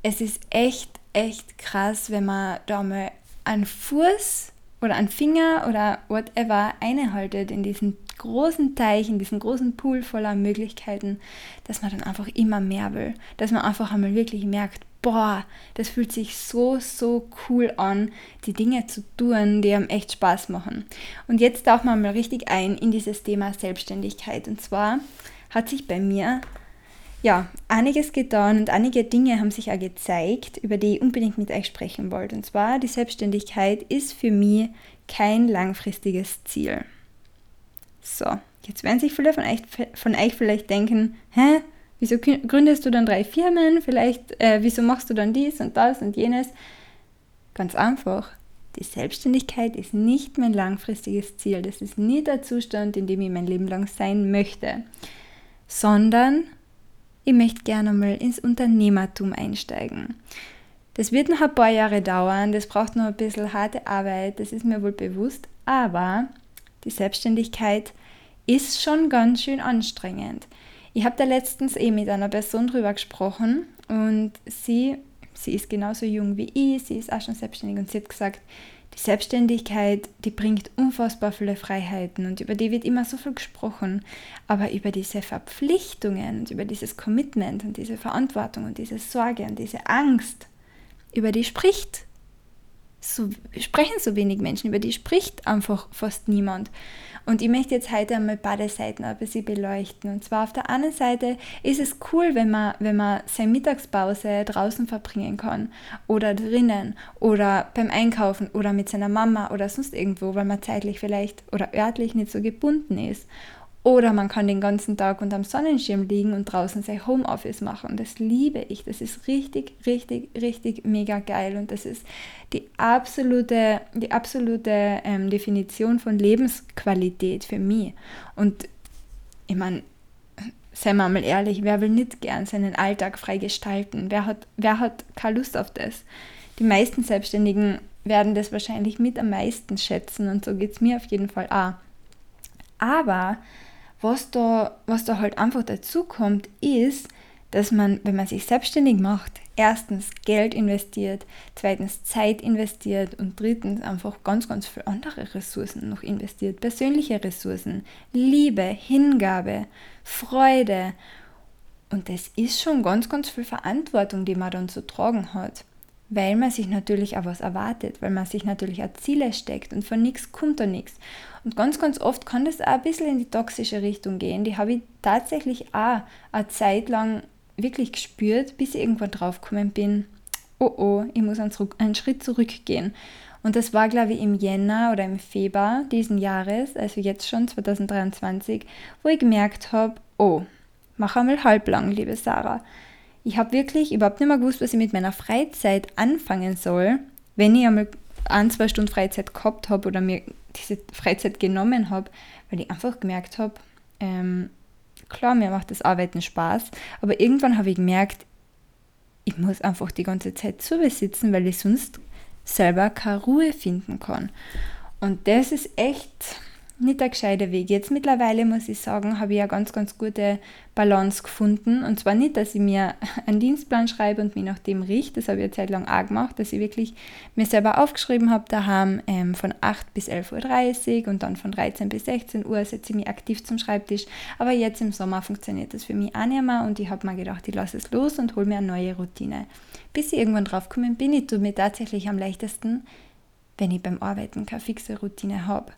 es 0.04 0.22
ist 0.22 0.42
echt, 0.50 0.92
echt 1.14 1.58
krass, 1.58 2.12
wenn 2.12 2.26
man 2.26 2.60
da 2.66 2.84
mal 2.84 3.12
einen 3.48 3.66
Fuß 3.66 4.52
oder 4.82 4.96
einen 4.96 5.10
Finger 5.10 5.66
oder 5.68 6.00
whatever 6.08 6.74
einhaltet 6.80 7.52
in 7.52 7.64
diesen 7.64 7.98
großen 8.18 8.76
Teich, 8.76 9.10
in 9.10 9.20
diesen 9.20 9.40
großen 9.40 9.76
Pool 9.76 10.04
voller 10.04 10.36
Möglichkeiten, 10.36 11.20
dass 11.66 11.82
man 11.82 11.92
dann 11.92 12.04
einfach 12.04 12.28
immer 12.28 12.60
mehr 12.60 12.94
will. 12.94 13.14
Dass 13.38 13.52
man 13.52 13.62
einfach 13.62 13.92
einmal 13.92 14.16
wirklich 14.16 14.46
merkt, 14.46 14.86
boah, 15.02 15.46
das 15.76 15.90
fühlt 15.90 16.12
sich 16.12 16.36
so, 16.36 16.80
so 16.80 17.30
cool 17.48 17.74
an, 17.78 18.12
die 18.46 18.54
Dinge 18.54 18.88
zu 18.88 19.04
tun, 19.16 19.62
die 19.62 19.74
einem 19.74 19.88
echt 19.88 20.14
Spaß 20.14 20.50
machen. 20.50 20.86
Und 21.28 21.40
jetzt 21.40 21.66
tauchen 21.66 21.86
wir 21.86 21.96
mal 21.96 22.12
richtig 22.12 22.50
ein 22.50 22.78
in 22.78 22.92
dieses 22.92 23.24
Thema 23.24 23.54
Selbstständigkeit. 23.54 24.48
Und 24.48 24.62
zwar 24.62 25.00
hat 25.50 25.70
sich 25.70 25.88
bei 25.88 26.00
mir 26.00 26.42
ja 27.24 27.48
einiges 27.68 28.12
getan 28.12 28.60
und 28.60 28.70
einige 28.70 29.04
Dinge 29.04 29.40
haben 29.40 29.52
sich 29.52 29.72
auch 29.72 29.80
gezeigt, 29.80 30.58
über 30.58 30.78
die 30.78 30.96
ich 30.96 31.02
unbedingt 31.02 31.38
mit 31.38 31.52
euch 31.52 31.66
sprechen 31.66 32.12
wollte. 32.12 32.36
Und 32.36 32.46
zwar, 32.46 32.80
die 32.80 32.88
Selbstständigkeit 32.88 33.84
ist 33.84 34.14
für 34.14 34.32
mich 34.32 34.70
kein 35.08 35.48
langfristiges 35.48 36.44
Ziel. 36.44 36.86
So, 38.02 38.26
jetzt 38.66 38.84
werden 38.84 39.00
sich 39.00 39.14
viele 39.14 39.34
von 39.34 39.44
euch, 39.44 39.62
von 39.96 40.16
euch 40.16 40.36
vielleicht 40.36 40.70
denken, 40.70 41.16
hä, 41.32 41.62
wieso 42.00 42.18
gründest 42.18 42.86
du 42.86 42.92
dann 42.92 43.06
drei 43.06 43.24
Firmen? 43.24 43.82
Vielleicht, 43.82 44.40
äh, 44.42 44.60
wieso 44.62 44.82
machst 44.82 45.10
du 45.10 45.14
dann 45.14 45.34
dies 45.34 45.60
und 45.60 45.76
das 45.76 46.02
und 46.02 46.16
jenes? 46.16 46.48
Ganz 47.54 47.76
einfach. 47.76 48.30
Die 48.78 48.84
Selbstständigkeit 48.84 49.76
ist 49.76 49.94
nicht 49.96 50.38
mein 50.38 50.54
langfristiges 50.54 51.38
Ziel. 51.38 51.64
Das 51.64 51.82
ist 51.82 51.98
nie 51.98 52.24
der 52.24 52.44
Zustand, 52.44 52.96
in 52.96 53.08
dem 53.08 53.22
ich 53.22 53.30
mein 53.32 53.48
Leben 53.48 53.68
lang 53.68 53.88
sein 53.88 54.30
möchte 54.30 54.84
sondern 55.68 56.46
ich 57.28 57.34
möchte 57.34 57.64
gerne 57.64 57.92
mal 57.92 58.16
ins 58.16 58.40
Unternehmertum 58.40 59.34
einsteigen. 59.34 60.16
Das 60.94 61.12
wird 61.12 61.28
noch 61.28 61.42
ein 61.42 61.54
paar 61.54 61.68
Jahre 61.68 62.02
dauern, 62.02 62.54
das 62.54 62.68
braucht 62.68 62.96
noch 62.96 63.04
ein 63.04 63.16
bisschen 63.16 63.52
harte 63.52 63.86
Arbeit, 63.86 64.40
das 64.40 64.54
ist 64.54 64.64
mir 64.64 64.82
wohl 64.82 64.94
bewusst, 64.94 65.50
aber 65.66 66.30
die 66.86 66.90
Selbstständigkeit 66.90 67.92
ist 68.46 68.82
schon 68.82 69.10
ganz 69.10 69.44
schön 69.44 69.60
anstrengend. 69.60 70.48
Ich 70.94 71.04
habe 71.04 71.18
da 71.18 71.26
letztens 71.26 71.76
eh 71.76 71.92
mit 71.92 72.08
einer 72.08 72.30
Person 72.30 72.68
drüber 72.68 72.94
gesprochen 72.94 73.66
und 73.90 74.32
sie, 74.46 74.96
sie 75.34 75.54
ist 75.54 75.70
genauso 75.70 76.06
jung 76.06 76.38
wie 76.38 76.52
ich, 76.54 76.84
sie 76.84 76.98
ist 76.98 77.12
auch 77.12 77.20
schon 77.20 77.36
selbstständig 77.36 77.78
und 77.78 77.92
sie 77.92 77.98
hat 77.98 78.08
gesagt, 78.08 78.40
die 78.98 79.02
Selbstständigkeit, 79.02 80.10
die 80.26 80.32
bringt 80.32 80.72
unfassbar 80.76 81.32
viele 81.32 81.56
Freiheiten 81.56 82.26
und 82.26 82.42
über 82.42 82.56
die 82.56 82.72
wird 82.72 82.84
immer 82.84 83.06
so 83.06 83.16
viel 83.18 83.34
gesprochen. 83.34 84.04
Aber 84.48 84.72
über 84.72 84.92
diese 84.92 85.22
Verpflichtungen 85.22 86.40
und 86.40 86.52
über 86.52 86.66
dieses 86.66 86.98
Commitment 86.98 87.64
und 87.64 87.78
diese 87.78 87.98
Verantwortung 87.98 88.66
und 88.66 88.78
diese 88.80 88.98
Sorge 88.98 89.44
und 89.44 89.60
diese 89.60 89.86
Angst, 89.86 90.48
über 91.14 91.32
die 91.32 91.44
spricht 91.44 92.07
so, 93.16 93.30
sprechen 93.60 94.00
so 94.00 94.16
wenig 94.16 94.40
Menschen, 94.40 94.68
über 94.68 94.80
die 94.80 94.92
spricht 94.92 95.48
einfach 95.48 95.88
fast 95.92 96.28
niemand. 96.28 96.70
Und 97.28 97.42
ich 97.42 97.50
möchte 97.50 97.76
jetzt 97.76 97.92
heute 97.92 98.16
einmal 98.16 98.38
beide 98.38 98.70
Seiten 98.70 99.04
ein 99.04 99.18
bisschen 99.18 99.44
beleuchten. 99.44 100.10
Und 100.10 100.24
zwar 100.24 100.46
auf 100.46 100.54
der 100.54 100.70
einen 100.70 100.94
Seite 100.94 101.38
ist 101.62 101.82
es 101.82 101.98
cool, 102.14 102.36
wenn 102.36 102.50
man, 102.50 102.76
wenn 102.80 102.96
man 102.96 103.22
seine 103.26 103.52
Mittagspause 103.52 104.46
draußen 104.46 104.88
verbringen 104.88 105.36
kann 105.36 105.74
oder 106.08 106.34
drinnen 106.34 106.96
oder 107.20 107.70
beim 107.74 107.90
Einkaufen 107.90 108.50
oder 108.54 108.72
mit 108.72 108.88
seiner 108.88 109.10
Mama 109.10 109.52
oder 109.52 109.68
sonst 109.68 109.94
irgendwo, 109.94 110.36
weil 110.36 110.46
man 110.46 110.62
zeitlich 110.62 111.02
vielleicht 111.02 111.44
oder 111.52 111.74
örtlich 111.74 112.16
nicht 112.16 112.32
so 112.32 112.42
gebunden 112.42 112.98
ist. 112.98 113.28
Oder 113.88 114.12
man 114.12 114.28
kann 114.28 114.48
den 114.48 114.60
ganzen 114.60 114.98
Tag 114.98 115.22
unterm 115.22 115.46
Sonnenschirm 115.46 116.10
liegen 116.10 116.34
und 116.34 116.44
draußen 116.44 116.84
sein 116.84 117.08
Homeoffice 117.08 117.62
machen. 117.62 117.96
Das 117.96 118.20
liebe 118.20 118.60
ich. 118.68 118.84
Das 118.84 119.00
ist 119.00 119.30
richtig, 119.30 119.72
richtig, 119.86 120.28
richtig 120.36 120.84
mega 120.84 121.20
geil. 121.20 121.56
Und 121.56 121.72
das 121.72 121.86
ist 121.86 122.06
die 122.52 122.64
absolute, 122.76 123.80
die 123.94 124.12
absolute 124.12 125.00
ähm, 125.06 125.30
Definition 125.30 126.00
von 126.00 126.20
Lebensqualität 126.20 127.46
für 127.46 127.60
mich. 127.60 127.94
Und 128.36 128.68
ich 129.48 129.56
meine, 129.56 129.84
seien 130.74 130.98
wir 130.98 131.08
mal 131.08 131.24
ehrlich, 131.24 131.64
wer 131.64 131.80
will 131.80 131.88
nicht 131.88 132.20
gern 132.20 132.46
seinen 132.46 132.76
Alltag 132.76 133.18
frei 133.18 133.38
gestalten? 133.38 134.08
Wer 134.10 134.26
hat, 134.26 134.48
wer 134.58 134.82
hat 134.82 135.06
keine 135.16 135.38
Lust 135.38 135.56
auf 135.56 135.72
das? 135.72 136.04
Die 136.60 136.66
meisten 136.66 137.06
Selbstständigen 137.06 137.80
werden 138.04 138.36
das 138.36 138.52
wahrscheinlich 138.52 139.00
mit 139.00 139.18
am 139.18 139.30
meisten 139.30 139.78
schätzen 139.78 140.28
und 140.28 140.44
so 140.44 140.56
geht 140.56 140.74
es 140.74 140.82
mir 140.82 140.98
auf 140.98 141.06
jeden 141.06 141.30
Fall 141.30 141.48
auch. 141.50 141.76
Aber 142.80 143.38
was 144.02 144.32
da, 144.32 144.78
was 144.86 145.06
da 145.06 145.20
halt 145.20 145.38
einfach 145.38 145.64
dazu 145.64 146.04
kommt, 146.04 146.50
ist, 146.62 147.08
dass 147.52 147.72
man, 147.72 148.00
wenn 148.04 148.16
man 148.16 148.28
sich 148.28 148.46
selbstständig 148.46 149.00
macht, 149.00 149.40
erstens 149.56 150.10
Geld 150.26 150.54
investiert, 150.54 151.26
zweitens 151.56 152.04
Zeit 152.04 152.42
investiert 152.42 153.16
und 153.16 153.40
drittens 153.40 153.82
einfach 153.82 154.24
ganz, 154.24 154.48
ganz 154.48 154.68
viele 154.68 154.88
andere 154.88 155.34
Ressourcen 155.34 155.90
noch 155.90 156.04
investiert. 156.04 156.60
Persönliche 156.60 157.24
Ressourcen, 157.24 157.86
Liebe, 158.12 158.64
Hingabe, 158.64 159.66
Freude. 160.04 160.94
Und 161.90 162.10
das 162.10 162.32
ist 162.36 162.62
schon 162.62 162.84
ganz, 162.84 163.08
ganz 163.08 163.30
viel 163.30 163.46
Verantwortung, 163.46 164.26
die 164.26 164.36
man 164.36 164.52
dann 164.52 164.70
zu 164.70 164.86
tragen 164.86 165.34
hat 165.34 165.64
weil 166.10 166.36
man 166.36 166.52
sich 166.52 166.68
natürlich 166.68 167.18
auch 167.18 167.26
was 167.26 167.42
erwartet, 167.42 168.02
weil 168.02 168.12
man 168.12 168.26
sich 168.26 168.46
natürlich 168.46 168.84
auch 168.84 168.94
Ziele 168.94 169.34
steckt 169.34 169.74
und 169.74 169.84
von 169.84 170.02
nichts 170.02 170.32
kommt 170.32 170.60
da 170.60 170.66
nichts. 170.66 170.94
Und 171.48 171.56
ganz, 171.56 171.80
ganz 171.80 172.02
oft 172.02 172.26
kann 172.26 172.44
das 172.44 172.60
auch 172.60 172.68
ein 172.68 172.82
bisschen 172.82 173.08
in 173.08 173.20
die 173.20 173.30
toxische 173.30 173.82
Richtung 173.82 174.20
gehen. 174.20 174.44
Die 174.44 174.58
habe 174.58 174.74
ich 174.74 174.82
tatsächlich 175.02 175.74
auch 175.74 176.02
eine 176.34 176.50
Zeit 176.50 176.90
lang 176.90 177.24
wirklich 177.56 177.94
gespürt, 177.94 178.58
bis 178.58 178.76
ich 178.76 178.82
irgendwann 178.82 179.12
draufgekommen 179.12 179.70
bin, 179.70 180.06
oh 180.60 180.74
oh, 180.76 181.06
ich 181.14 181.22
muss 181.22 181.40
einen, 181.40 181.54
einen 181.78 181.96
Schritt 181.96 182.22
zurückgehen. 182.22 182.94
Und 183.44 183.56
das 183.56 183.74
war, 183.74 183.88
glaube 183.88 184.12
ich, 184.12 184.20
im 184.20 184.36
Jänner 184.36 184.90
oder 184.92 185.06
im 185.06 185.20
Februar 185.20 185.86
diesen 185.90 186.18
Jahres, 186.18 186.76
also 186.76 187.00
jetzt 187.00 187.30
schon 187.30 187.48
2023, 187.48 188.66
wo 189.02 189.08
ich 189.08 189.20
gemerkt 189.20 189.72
habe, 189.72 189.96
oh, 190.18 190.42
mach 190.98 191.16
einmal 191.16 191.46
halblang, 191.46 191.92
liebe 191.92 192.18
Sarah 192.18 192.62
ich 193.28 193.38
habe 193.38 193.52
wirklich 193.52 193.92
überhaupt 193.92 194.22
nicht 194.22 194.30
mehr 194.30 194.38
gewusst, 194.38 194.62
was 194.62 194.72
ich 194.72 194.80
mit 194.80 194.94
meiner 194.94 195.12
Freizeit 195.12 195.88
anfangen 195.98 196.56
soll, 196.56 197.00
wenn 197.36 197.56
ich 197.56 197.68
einmal 197.68 197.90
ein, 198.24 198.50
zwei 198.52 198.70
Stunden 198.70 198.90
Freizeit 198.90 199.34
gehabt 199.34 199.68
habe 199.68 199.90
oder 199.90 200.00
mir 200.00 200.22
diese 200.60 200.80
Freizeit 200.94 201.40
genommen 201.40 201.90
habe, 201.90 202.12
weil 202.50 202.62
ich 202.62 202.72
einfach 202.72 203.00
gemerkt 203.00 203.38
habe, 203.38 203.54
ähm, 204.00 204.50
klar, 205.10 205.36
mir 205.36 205.50
macht 205.50 205.72
das 205.72 205.82
Arbeiten 205.82 206.22
Spaß, 206.22 206.72
aber 207.02 207.20
irgendwann 207.20 207.58
habe 207.58 207.70
ich 207.70 207.76
gemerkt, 207.76 208.26
ich 209.26 209.38
muss 209.38 209.62
einfach 209.62 209.92
die 209.92 210.04
ganze 210.04 210.34
Zeit 210.34 210.62
zu 210.62 210.78
besitzen, 210.78 211.34
weil 211.34 211.48
ich 211.48 211.58
sonst, 211.58 212.00
selber 212.48 212.90
keine 212.90 213.22
Ruhe 213.24 213.54
finden 213.54 214.00
kann. 214.00 214.32
Und 215.00 215.28
das 215.28 215.52
ist 215.52 215.70
echt 215.76 216.40
nicht 216.80 217.00
der 217.00 217.10
gescheite 217.10 217.52
Weg. 217.52 217.70
Jetzt 217.70 217.90
mittlerweile 217.90 218.46
muss 218.46 218.70
ich 218.70 218.80
sagen, 218.80 219.20
habe 219.20 219.34
ich 219.34 219.40
eine 219.40 219.48
ganz, 219.48 219.74
ganz 219.74 219.98
gute 219.98 220.38
Balance 220.76 221.24
gefunden. 221.24 221.84
Und 221.84 222.00
zwar 222.00 222.14
nicht, 222.14 222.38
dass 222.38 222.54
ich 222.54 222.62
mir 222.62 222.94
einen 223.26 223.40
Dienstplan 223.40 223.88
schreibe 223.88 224.22
und 224.22 224.36
mich 224.36 224.46
nach 224.46 224.60
dem 224.60 224.84
richte, 224.84 225.16
das 225.16 225.28
habe 225.28 225.40
ich 225.40 225.46
eine 225.46 225.52
Zeit 225.52 225.70
lang 225.72 225.88
auch 225.88 226.08
gemacht, 226.08 226.38
dass 226.38 226.54
ich 226.54 226.60
wirklich 226.60 226.94
mir 227.36 227.48
selber 227.48 227.80
aufgeschrieben 227.80 228.30
habe, 228.30 228.46
daheim 228.48 229.02
ähm, 229.08 229.34
von 229.34 229.56
8 229.60 229.92
bis 229.96 230.08
11.30 230.08 231.04
Uhr 231.04 231.08
und 231.10 231.24
dann 231.24 231.36
von 231.36 231.52
13 231.52 231.90
bis 231.90 232.06
16 232.06 232.46
Uhr 232.46 232.64
setze 232.64 232.92
ich 232.92 232.96
mich 232.96 233.08
aktiv 233.08 233.44
zum 233.44 233.58
Schreibtisch. 233.58 234.06
Aber 234.38 234.52
jetzt 234.52 234.80
im 234.82 234.92
Sommer 234.92 235.24
funktioniert 235.24 235.74
das 235.74 235.84
für 235.84 235.96
mich 235.96 236.16
auch 236.16 236.28
nicht 236.28 236.44
mehr 236.44 236.64
und 236.64 236.80
ich 236.80 236.90
habe 236.90 237.08
mir 237.08 237.16
gedacht, 237.16 237.48
ich 237.48 237.56
lasse 237.56 237.78
es 237.78 237.90
los 237.92 238.20
und 238.20 238.36
hole 238.36 238.46
mir 238.46 238.58
eine 238.58 238.68
neue 238.68 238.96
Routine. 238.96 239.48
Bis 239.94 240.14
ich 240.14 240.20
irgendwann 240.20 240.46
drauf 240.46 240.70
gekommen 240.70 240.96
bin, 240.96 241.14
ich 241.14 241.26
tue 241.26 241.40
mir 241.40 241.56
tatsächlich 241.56 242.08
am 242.08 242.20
leichtesten, 242.20 242.86
wenn 243.58 243.72
ich 243.72 243.82
beim 243.82 243.98
Arbeiten 244.00 244.46
keine 244.46 244.62
fixe 244.62 245.00
Routine 245.00 245.48
habe. 245.48 245.72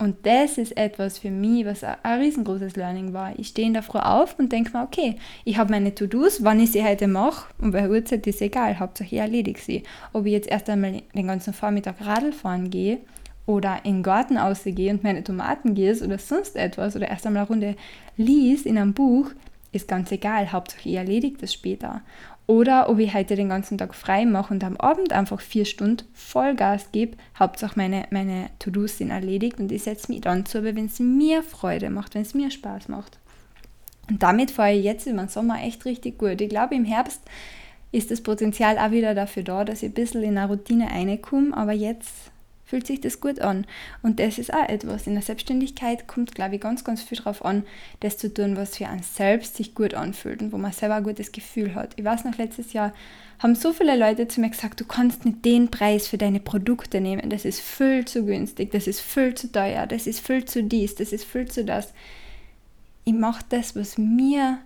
Und 0.00 0.26
das 0.26 0.58
ist 0.58 0.76
etwas 0.76 1.18
für 1.18 1.30
mich, 1.30 1.66
was 1.66 1.82
ein, 1.82 2.20
riesengroßes 2.20 2.76
Learning 2.76 3.12
war. 3.12 3.36
Ich 3.36 3.48
stehe 3.48 3.66
in 3.66 3.74
der 3.74 3.82
Früh 3.82 3.98
auf 3.98 4.38
und 4.38 4.52
denke 4.52 4.76
mir, 4.76 4.84
okay, 4.84 5.16
ich 5.44 5.58
habe 5.58 5.72
meine 5.72 5.92
To-Dos, 5.92 6.44
wann 6.44 6.60
ich 6.60 6.70
sie 6.70 6.84
heute 6.84 7.08
mache 7.08 7.52
und 7.60 7.72
bei 7.72 7.90
Uhrzeit 7.90 8.24
ist 8.28 8.40
egal, 8.40 8.78
Hauptsache 8.78 9.08
ich 9.16 9.20
erledige 9.20 9.60
sie. 9.60 9.82
Ob 10.12 10.24
ich 10.24 10.32
jetzt 10.32 10.48
erst 10.48 10.70
einmal 10.70 11.02
den 11.14 11.26
ganzen 11.26 11.52
Vormittag 11.52 11.96
Radl 12.00 12.32
fahren 12.32 12.70
gehe 12.70 12.98
oder 13.44 13.80
in 13.82 13.96
den 13.96 14.02
Garten 14.04 14.38
ausgehe 14.38 14.92
und 14.92 15.02
meine 15.02 15.24
Tomaten 15.24 15.74
gieße 15.74 16.04
oder 16.04 16.18
sonst 16.18 16.54
etwas 16.54 16.94
oder 16.94 17.08
erst 17.08 17.26
einmal 17.26 17.42
eine 17.42 17.48
Runde 17.48 17.76
lies 18.16 18.66
in 18.66 18.78
einem 18.78 18.94
Buch, 18.94 19.32
ist 19.72 19.88
ganz 19.88 20.12
egal, 20.12 20.52
Hauptsache 20.52 20.88
ich 20.88 20.94
erledige 20.94 21.38
das 21.38 21.52
später. 21.52 22.02
Oder 22.48 22.88
ob 22.88 22.98
ich 22.98 23.12
heute 23.12 23.36
den 23.36 23.50
ganzen 23.50 23.76
Tag 23.76 23.94
frei 23.94 24.24
mache 24.24 24.54
und 24.54 24.64
am 24.64 24.78
Abend 24.78 25.12
einfach 25.12 25.38
vier 25.38 25.66
Stunden 25.66 26.06
Vollgas 26.14 26.90
gebe. 26.92 27.18
Hauptsache 27.38 27.74
meine, 27.76 28.06
meine 28.10 28.48
To-Dos 28.58 28.96
sind 28.96 29.10
erledigt 29.10 29.60
und 29.60 29.70
ich 29.70 29.82
setze 29.82 30.10
mich 30.10 30.22
dann 30.22 30.46
zu, 30.46 30.64
wenn 30.64 30.86
es 30.86 30.98
mir 30.98 31.42
Freude 31.42 31.90
macht, 31.90 32.14
wenn 32.14 32.22
es 32.22 32.32
mir 32.32 32.50
Spaß 32.50 32.88
macht. 32.88 33.18
Und 34.08 34.22
damit 34.22 34.50
fahre 34.50 34.72
ich 34.72 34.82
jetzt 34.82 35.06
über 35.06 35.18
den 35.18 35.28
Sommer 35.28 35.62
echt 35.62 35.84
richtig 35.84 36.16
gut. 36.16 36.40
Ich 36.40 36.48
glaube, 36.48 36.74
im 36.74 36.86
Herbst 36.86 37.20
ist 37.92 38.10
das 38.10 38.22
Potenzial 38.22 38.78
auch 38.78 38.92
wieder 38.92 39.14
dafür 39.14 39.42
da, 39.42 39.64
dass 39.66 39.82
ich 39.82 39.90
ein 39.90 39.94
bisschen 39.94 40.22
in 40.22 40.38
eine 40.38 40.48
Routine 40.48 40.90
reinkomme, 40.90 41.54
aber 41.54 41.72
jetzt 41.72 42.30
fühlt 42.68 42.86
sich 42.86 43.00
das 43.00 43.20
gut 43.20 43.40
an. 43.40 43.66
Und 44.02 44.20
das 44.20 44.38
ist 44.38 44.52
auch 44.52 44.68
etwas. 44.68 45.06
In 45.06 45.14
der 45.14 45.22
Selbstständigkeit 45.22 46.06
kommt, 46.06 46.34
glaube 46.34 46.56
ich, 46.56 46.60
ganz, 46.60 46.84
ganz 46.84 47.02
viel 47.02 47.16
darauf 47.16 47.42
an, 47.42 47.64
das 48.00 48.18
zu 48.18 48.32
tun, 48.32 48.56
was 48.56 48.76
für 48.76 48.86
einen 48.86 49.02
selbst 49.02 49.56
sich 49.56 49.74
gut 49.74 49.94
anfühlt 49.94 50.42
und 50.42 50.52
wo 50.52 50.58
man 50.58 50.72
selber 50.72 50.96
ein 50.96 51.04
gutes 51.04 51.32
Gefühl 51.32 51.74
hat. 51.74 51.92
Ich 51.96 52.04
weiß 52.04 52.24
noch, 52.24 52.36
letztes 52.36 52.74
Jahr 52.74 52.92
haben 53.38 53.54
so 53.54 53.72
viele 53.72 53.96
Leute 53.96 54.28
zu 54.28 54.40
mir 54.40 54.50
gesagt, 54.50 54.80
du 54.80 54.84
kannst 54.84 55.24
nicht 55.24 55.44
den 55.46 55.70
Preis 55.70 56.08
für 56.08 56.18
deine 56.18 56.40
Produkte 56.40 57.00
nehmen. 57.00 57.30
Das 57.30 57.46
ist 57.46 57.60
viel 57.60 58.04
zu 58.04 58.26
günstig, 58.26 58.70
das 58.70 58.86
ist 58.86 59.00
viel 59.00 59.34
zu 59.34 59.50
teuer, 59.50 59.86
das 59.86 60.06
ist 60.06 60.20
viel 60.20 60.44
zu 60.44 60.62
dies, 60.62 60.94
das 60.94 61.12
ist 61.12 61.24
viel 61.24 61.48
zu 61.48 61.64
das. 61.64 61.94
Ich 63.04 63.14
mache 63.14 63.44
das, 63.48 63.74
was 63.76 63.96
mir 63.96 64.58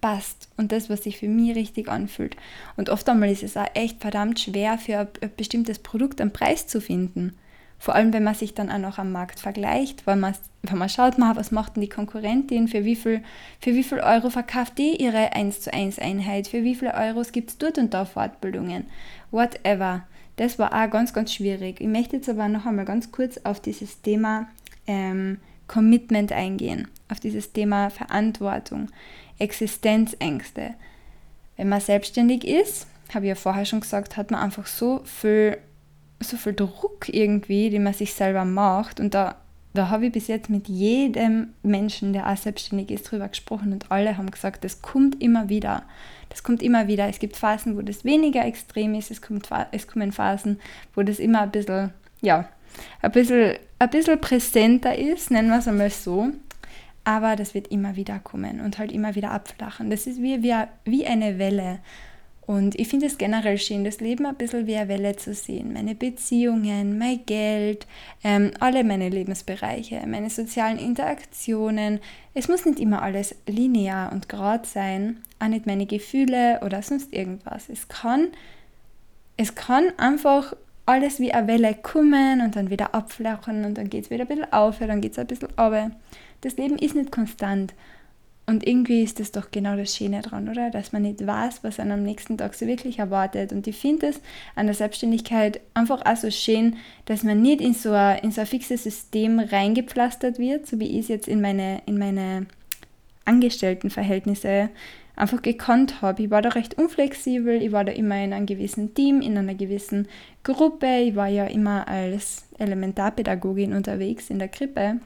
passt 0.00 0.48
und 0.56 0.72
das, 0.72 0.88
was 0.90 1.04
sich 1.04 1.18
für 1.18 1.28
mich 1.28 1.56
richtig 1.56 1.88
anfühlt. 1.88 2.36
Und 2.76 2.90
oft 2.90 3.08
einmal 3.08 3.30
ist 3.30 3.42
es 3.42 3.56
auch 3.56 3.68
echt 3.74 4.00
verdammt 4.00 4.40
schwer, 4.40 4.78
für 4.78 4.98
ein 4.98 5.30
bestimmtes 5.36 5.78
Produkt 5.78 6.20
einen 6.20 6.32
Preis 6.32 6.66
zu 6.66 6.80
finden. 6.80 7.34
Vor 7.80 7.94
allem, 7.94 8.12
wenn 8.12 8.24
man 8.24 8.34
sich 8.34 8.54
dann 8.54 8.70
auch 8.70 8.78
noch 8.78 8.98
am 8.98 9.12
Markt 9.12 9.38
vergleicht, 9.38 10.06
weil 10.06 10.16
man, 10.16 10.34
wenn 10.62 10.78
man 10.78 10.88
schaut, 10.88 11.16
mal, 11.16 11.36
was 11.36 11.52
macht 11.52 11.76
denn 11.76 11.82
die 11.82 11.88
Konkurrentin, 11.88 12.66
für 12.66 12.84
wie 12.84 12.96
viel, 12.96 13.22
für 13.60 13.74
wie 13.74 13.84
viel 13.84 14.00
Euro 14.00 14.30
verkauft 14.30 14.78
die 14.78 15.00
ihre 15.00 15.32
1 15.32 15.60
zu 15.60 15.72
1 15.72 15.98
Einheit, 16.00 16.48
für 16.48 16.64
wie 16.64 16.74
viele 16.74 16.94
Euros 16.94 17.30
gibt 17.30 17.50
es 17.50 17.58
dort 17.58 17.78
und 17.78 17.94
da 17.94 18.04
Fortbildungen, 18.04 18.86
whatever. 19.30 20.02
Das 20.36 20.58
war 20.58 20.72
auch 20.72 20.90
ganz, 20.90 21.12
ganz 21.12 21.32
schwierig. 21.32 21.80
Ich 21.80 21.86
möchte 21.86 22.16
jetzt 22.16 22.28
aber 22.28 22.48
noch 22.48 22.66
einmal 22.66 22.84
ganz 22.84 23.12
kurz 23.12 23.38
auf 23.44 23.60
dieses 23.60 24.02
Thema 24.02 24.48
ähm, 24.88 25.38
Commitment 25.68 26.32
eingehen, 26.32 26.88
auf 27.08 27.20
dieses 27.20 27.52
Thema 27.52 27.90
Verantwortung. 27.90 28.88
Existenzängste. 29.38 30.74
Wenn 31.56 31.68
man 31.68 31.80
selbstständig 31.80 32.44
ist, 32.44 32.86
habe 33.14 33.26
ich 33.26 33.30
ja 33.30 33.34
vorher 33.34 33.64
schon 33.64 33.80
gesagt, 33.80 34.16
hat 34.16 34.30
man 34.30 34.40
einfach 34.40 34.66
so 34.66 35.00
viel, 35.04 35.58
so 36.20 36.36
viel 36.36 36.54
Druck 36.54 37.08
irgendwie, 37.08 37.70
den 37.70 37.82
man 37.84 37.94
sich 37.94 38.14
selber 38.14 38.44
macht. 38.44 39.00
Und 39.00 39.14
da, 39.14 39.36
da 39.74 39.88
habe 39.88 40.06
ich 40.06 40.12
bis 40.12 40.26
jetzt 40.26 40.50
mit 40.50 40.68
jedem 40.68 41.54
Menschen, 41.62 42.12
der 42.12 42.28
auch 42.28 42.36
selbstständig 42.36 42.90
ist, 42.90 43.10
drüber 43.10 43.28
gesprochen 43.28 43.72
und 43.72 43.90
alle 43.90 44.16
haben 44.16 44.30
gesagt, 44.30 44.64
das 44.64 44.82
kommt 44.82 45.22
immer 45.22 45.48
wieder. 45.48 45.84
Das 46.28 46.42
kommt 46.42 46.62
immer 46.62 46.88
wieder. 46.88 47.08
Es 47.08 47.18
gibt 47.18 47.36
Phasen, 47.36 47.76
wo 47.76 47.82
das 47.82 48.04
weniger 48.04 48.44
extrem 48.44 48.94
ist, 48.94 49.10
es, 49.10 49.22
kommt, 49.22 49.48
es 49.72 49.86
kommen 49.86 50.12
Phasen, 50.12 50.60
wo 50.94 51.02
das 51.02 51.18
immer 51.18 51.42
ein 51.42 51.50
bisschen, 51.50 51.92
ja, 52.20 52.48
ein 53.02 53.12
bisschen, 53.12 53.56
ein 53.78 53.90
bisschen 53.90 54.20
präsenter 54.20 54.96
ist, 54.96 55.30
nennen 55.30 55.48
wir 55.48 55.58
es 55.58 55.68
einmal 55.68 55.90
so 55.90 56.32
aber 57.08 57.36
das 57.36 57.54
wird 57.54 57.68
immer 57.68 57.96
wieder 57.96 58.18
kommen 58.18 58.60
und 58.60 58.76
halt 58.76 58.92
immer 58.92 59.14
wieder 59.14 59.30
abflachen. 59.30 59.88
Das 59.88 60.06
ist 60.06 60.20
wie, 60.20 60.42
wie, 60.42 60.54
wie 60.84 61.06
eine 61.06 61.38
Welle. 61.38 61.78
Und 62.42 62.78
ich 62.78 62.88
finde 62.88 63.06
es 63.06 63.16
generell 63.16 63.56
schön, 63.56 63.82
das 63.82 64.00
Leben 64.00 64.26
ein 64.26 64.34
bisschen 64.34 64.66
wie 64.66 64.76
eine 64.76 64.88
Welle 64.88 65.16
zu 65.16 65.32
sehen. 65.32 65.72
Meine 65.72 65.94
Beziehungen, 65.94 66.98
mein 66.98 67.24
Geld, 67.24 67.86
ähm, 68.22 68.50
alle 68.60 68.84
meine 68.84 69.08
Lebensbereiche, 69.08 70.02
meine 70.06 70.28
sozialen 70.28 70.78
Interaktionen. 70.78 72.00
Es 72.34 72.48
muss 72.48 72.66
nicht 72.66 72.78
immer 72.78 73.00
alles 73.00 73.34
linear 73.46 74.12
und 74.12 74.28
gerade 74.28 74.68
sein, 74.68 75.22
auch 75.38 75.48
nicht 75.48 75.64
meine 75.64 75.86
Gefühle 75.86 76.60
oder 76.62 76.82
sonst 76.82 77.14
irgendwas. 77.14 77.70
Es 77.70 77.88
kann, 77.88 78.28
es 79.38 79.54
kann 79.54 79.84
einfach 79.96 80.54
alles 80.88 81.20
wie 81.20 81.32
eine 81.32 81.46
Welle 81.46 81.74
kommen 81.74 82.40
und 82.40 82.56
dann 82.56 82.70
wieder 82.70 82.94
abflachen 82.94 83.64
und 83.64 83.76
dann 83.76 83.90
geht 83.90 84.04
es 84.04 84.10
wieder 84.10 84.24
ein 84.24 84.28
bisschen 84.28 84.52
auf, 84.52 84.78
dann 84.78 85.00
geht 85.00 85.12
es 85.12 85.18
ein 85.18 85.26
bisschen 85.26 85.48
runter 85.58 85.90
das 86.40 86.56
Leben 86.56 86.76
ist 86.76 86.94
nicht 86.94 87.12
konstant. 87.12 87.74
Und 88.46 88.66
irgendwie 88.66 89.02
ist 89.02 89.20
das 89.20 89.30
doch 89.30 89.50
genau 89.50 89.76
das 89.76 89.94
Schöne 89.94 90.22
dran, 90.22 90.48
oder? 90.48 90.70
Dass 90.70 90.92
man 90.92 91.02
nicht 91.02 91.26
weiß, 91.26 91.62
was 91.64 91.78
einen 91.78 91.92
am 91.92 92.02
nächsten 92.02 92.38
Tag 92.38 92.54
so 92.54 92.66
wirklich 92.66 92.98
erwartet. 92.98 93.52
Und 93.52 93.66
ich 93.66 93.76
finde 93.76 94.06
es 94.06 94.20
an 94.54 94.66
der 94.66 94.74
Selbstständigkeit 94.74 95.60
einfach 95.74 96.06
auch 96.06 96.16
so 96.16 96.30
schön, 96.30 96.76
dass 97.04 97.24
man 97.24 97.42
nicht 97.42 97.60
in 97.60 97.74
so 97.74 97.92
ein, 97.92 98.20
in 98.20 98.30
so 98.30 98.46
fixes 98.46 98.84
System 98.84 99.38
reingepflastert 99.38 100.38
wird, 100.38 100.66
so 100.66 100.80
wie 100.80 100.98
ich 100.98 101.00
es 101.00 101.08
jetzt 101.08 101.28
in 101.28 101.42
meine, 101.42 101.82
in 101.84 101.98
meine 101.98 102.46
Angestelltenverhältnisse 103.26 104.70
einfach 105.18 105.42
gekannt 105.42 106.00
habe. 106.00 106.22
Ich 106.22 106.30
war 106.30 106.42
da 106.42 106.50
recht 106.50 106.78
unflexibel, 106.78 107.60
ich 107.62 107.72
war 107.72 107.84
da 107.84 107.92
immer 107.92 108.22
in 108.22 108.32
einem 108.32 108.46
gewissen 108.46 108.94
Team, 108.94 109.20
in 109.20 109.36
einer 109.36 109.54
gewissen 109.54 110.08
Gruppe. 110.42 111.00
Ich 111.00 111.16
war 111.16 111.28
ja 111.28 111.44
immer 111.46 111.88
als 111.88 112.46
Elementarpädagogin 112.58 113.72
unterwegs 113.72 114.30
in 114.30 114.38
der 114.38 114.48
Krippe 114.48 115.00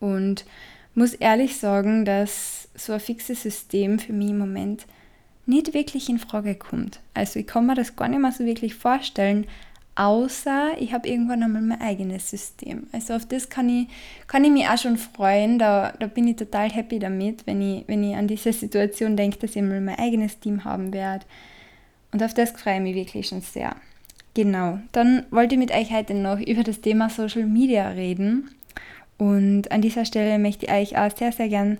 und 0.00 0.44
muss 0.94 1.14
ehrlich 1.14 1.56
sagen, 1.56 2.04
dass 2.04 2.68
so 2.74 2.92
ein 2.92 3.00
fixes 3.00 3.42
System 3.42 3.98
für 3.98 4.12
mich 4.12 4.30
im 4.30 4.38
Moment 4.38 4.86
nicht 5.46 5.74
wirklich 5.74 6.08
in 6.08 6.18
Frage 6.18 6.54
kommt. 6.54 7.00
Also 7.14 7.38
ich 7.38 7.46
kann 7.46 7.66
mir 7.66 7.74
das 7.74 7.96
gar 7.96 8.08
nicht 8.08 8.20
mehr 8.20 8.32
so 8.32 8.44
wirklich 8.44 8.74
vorstellen, 8.74 9.46
außer 9.94 10.72
ich 10.78 10.92
habe 10.92 11.08
irgendwann 11.08 11.42
einmal 11.42 11.62
mein 11.62 11.80
eigenes 11.80 12.30
System. 12.30 12.86
Also 12.92 13.14
auf 13.14 13.26
das 13.26 13.48
kann 13.48 13.68
ich, 13.68 13.88
kann 14.26 14.44
ich 14.44 14.50
mich 14.50 14.66
auch 14.68 14.78
schon 14.78 14.96
freuen. 14.96 15.58
Da, 15.58 15.92
da 15.98 16.06
bin 16.06 16.28
ich 16.28 16.36
total 16.36 16.70
happy 16.70 16.98
damit, 16.98 17.46
wenn 17.46 17.60
ich, 17.60 17.84
wenn 17.88 18.02
ich 18.02 18.16
an 18.16 18.28
diese 18.28 18.52
Situation 18.52 19.16
denke, 19.16 19.38
dass 19.38 19.56
ich 19.56 19.62
mal 19.62 19.80
mein 19.80 19.98
eigenes 19.98 20.38
Team 20.38 20.64
haben 20.64 20.92
werde. 20.92 21.26
Und 22.12 22.22
auf 22.22 22.34
das 22.34 22.52
freue 22.52 22.76
ich 22.76 22.82
mich 22.82 22.94
wirklich 22.94 23.28
schon 23.28 23.40
sehr. 23.40 23.76
Genau, 24.34 24.78
dann 24.92 25.26
wollte 25.30 25.54
ich 25.54 25.58
mit 25.58 25.72
euch 25.72 25.92
heute 25.92 26.14
noch 26.14 26.38
über 26.46 26.62
das 26.62 26.80
Thema 26.80 27.10
Social 27.10 27.44
Media 27.44 27.88
reden. 27.88 28.50
Und 29.18 29.70
an 29.70 29.82
dieser 29.82 30.04
Stelle 30.04 30.38
möchte 30.38 30.66
ich 30.66 30.72
euch 30.72 30.98
auch 30.98 31.14
sehr, 31.16 31.32
sehr 31.32 31.48
gern 31.48 31.78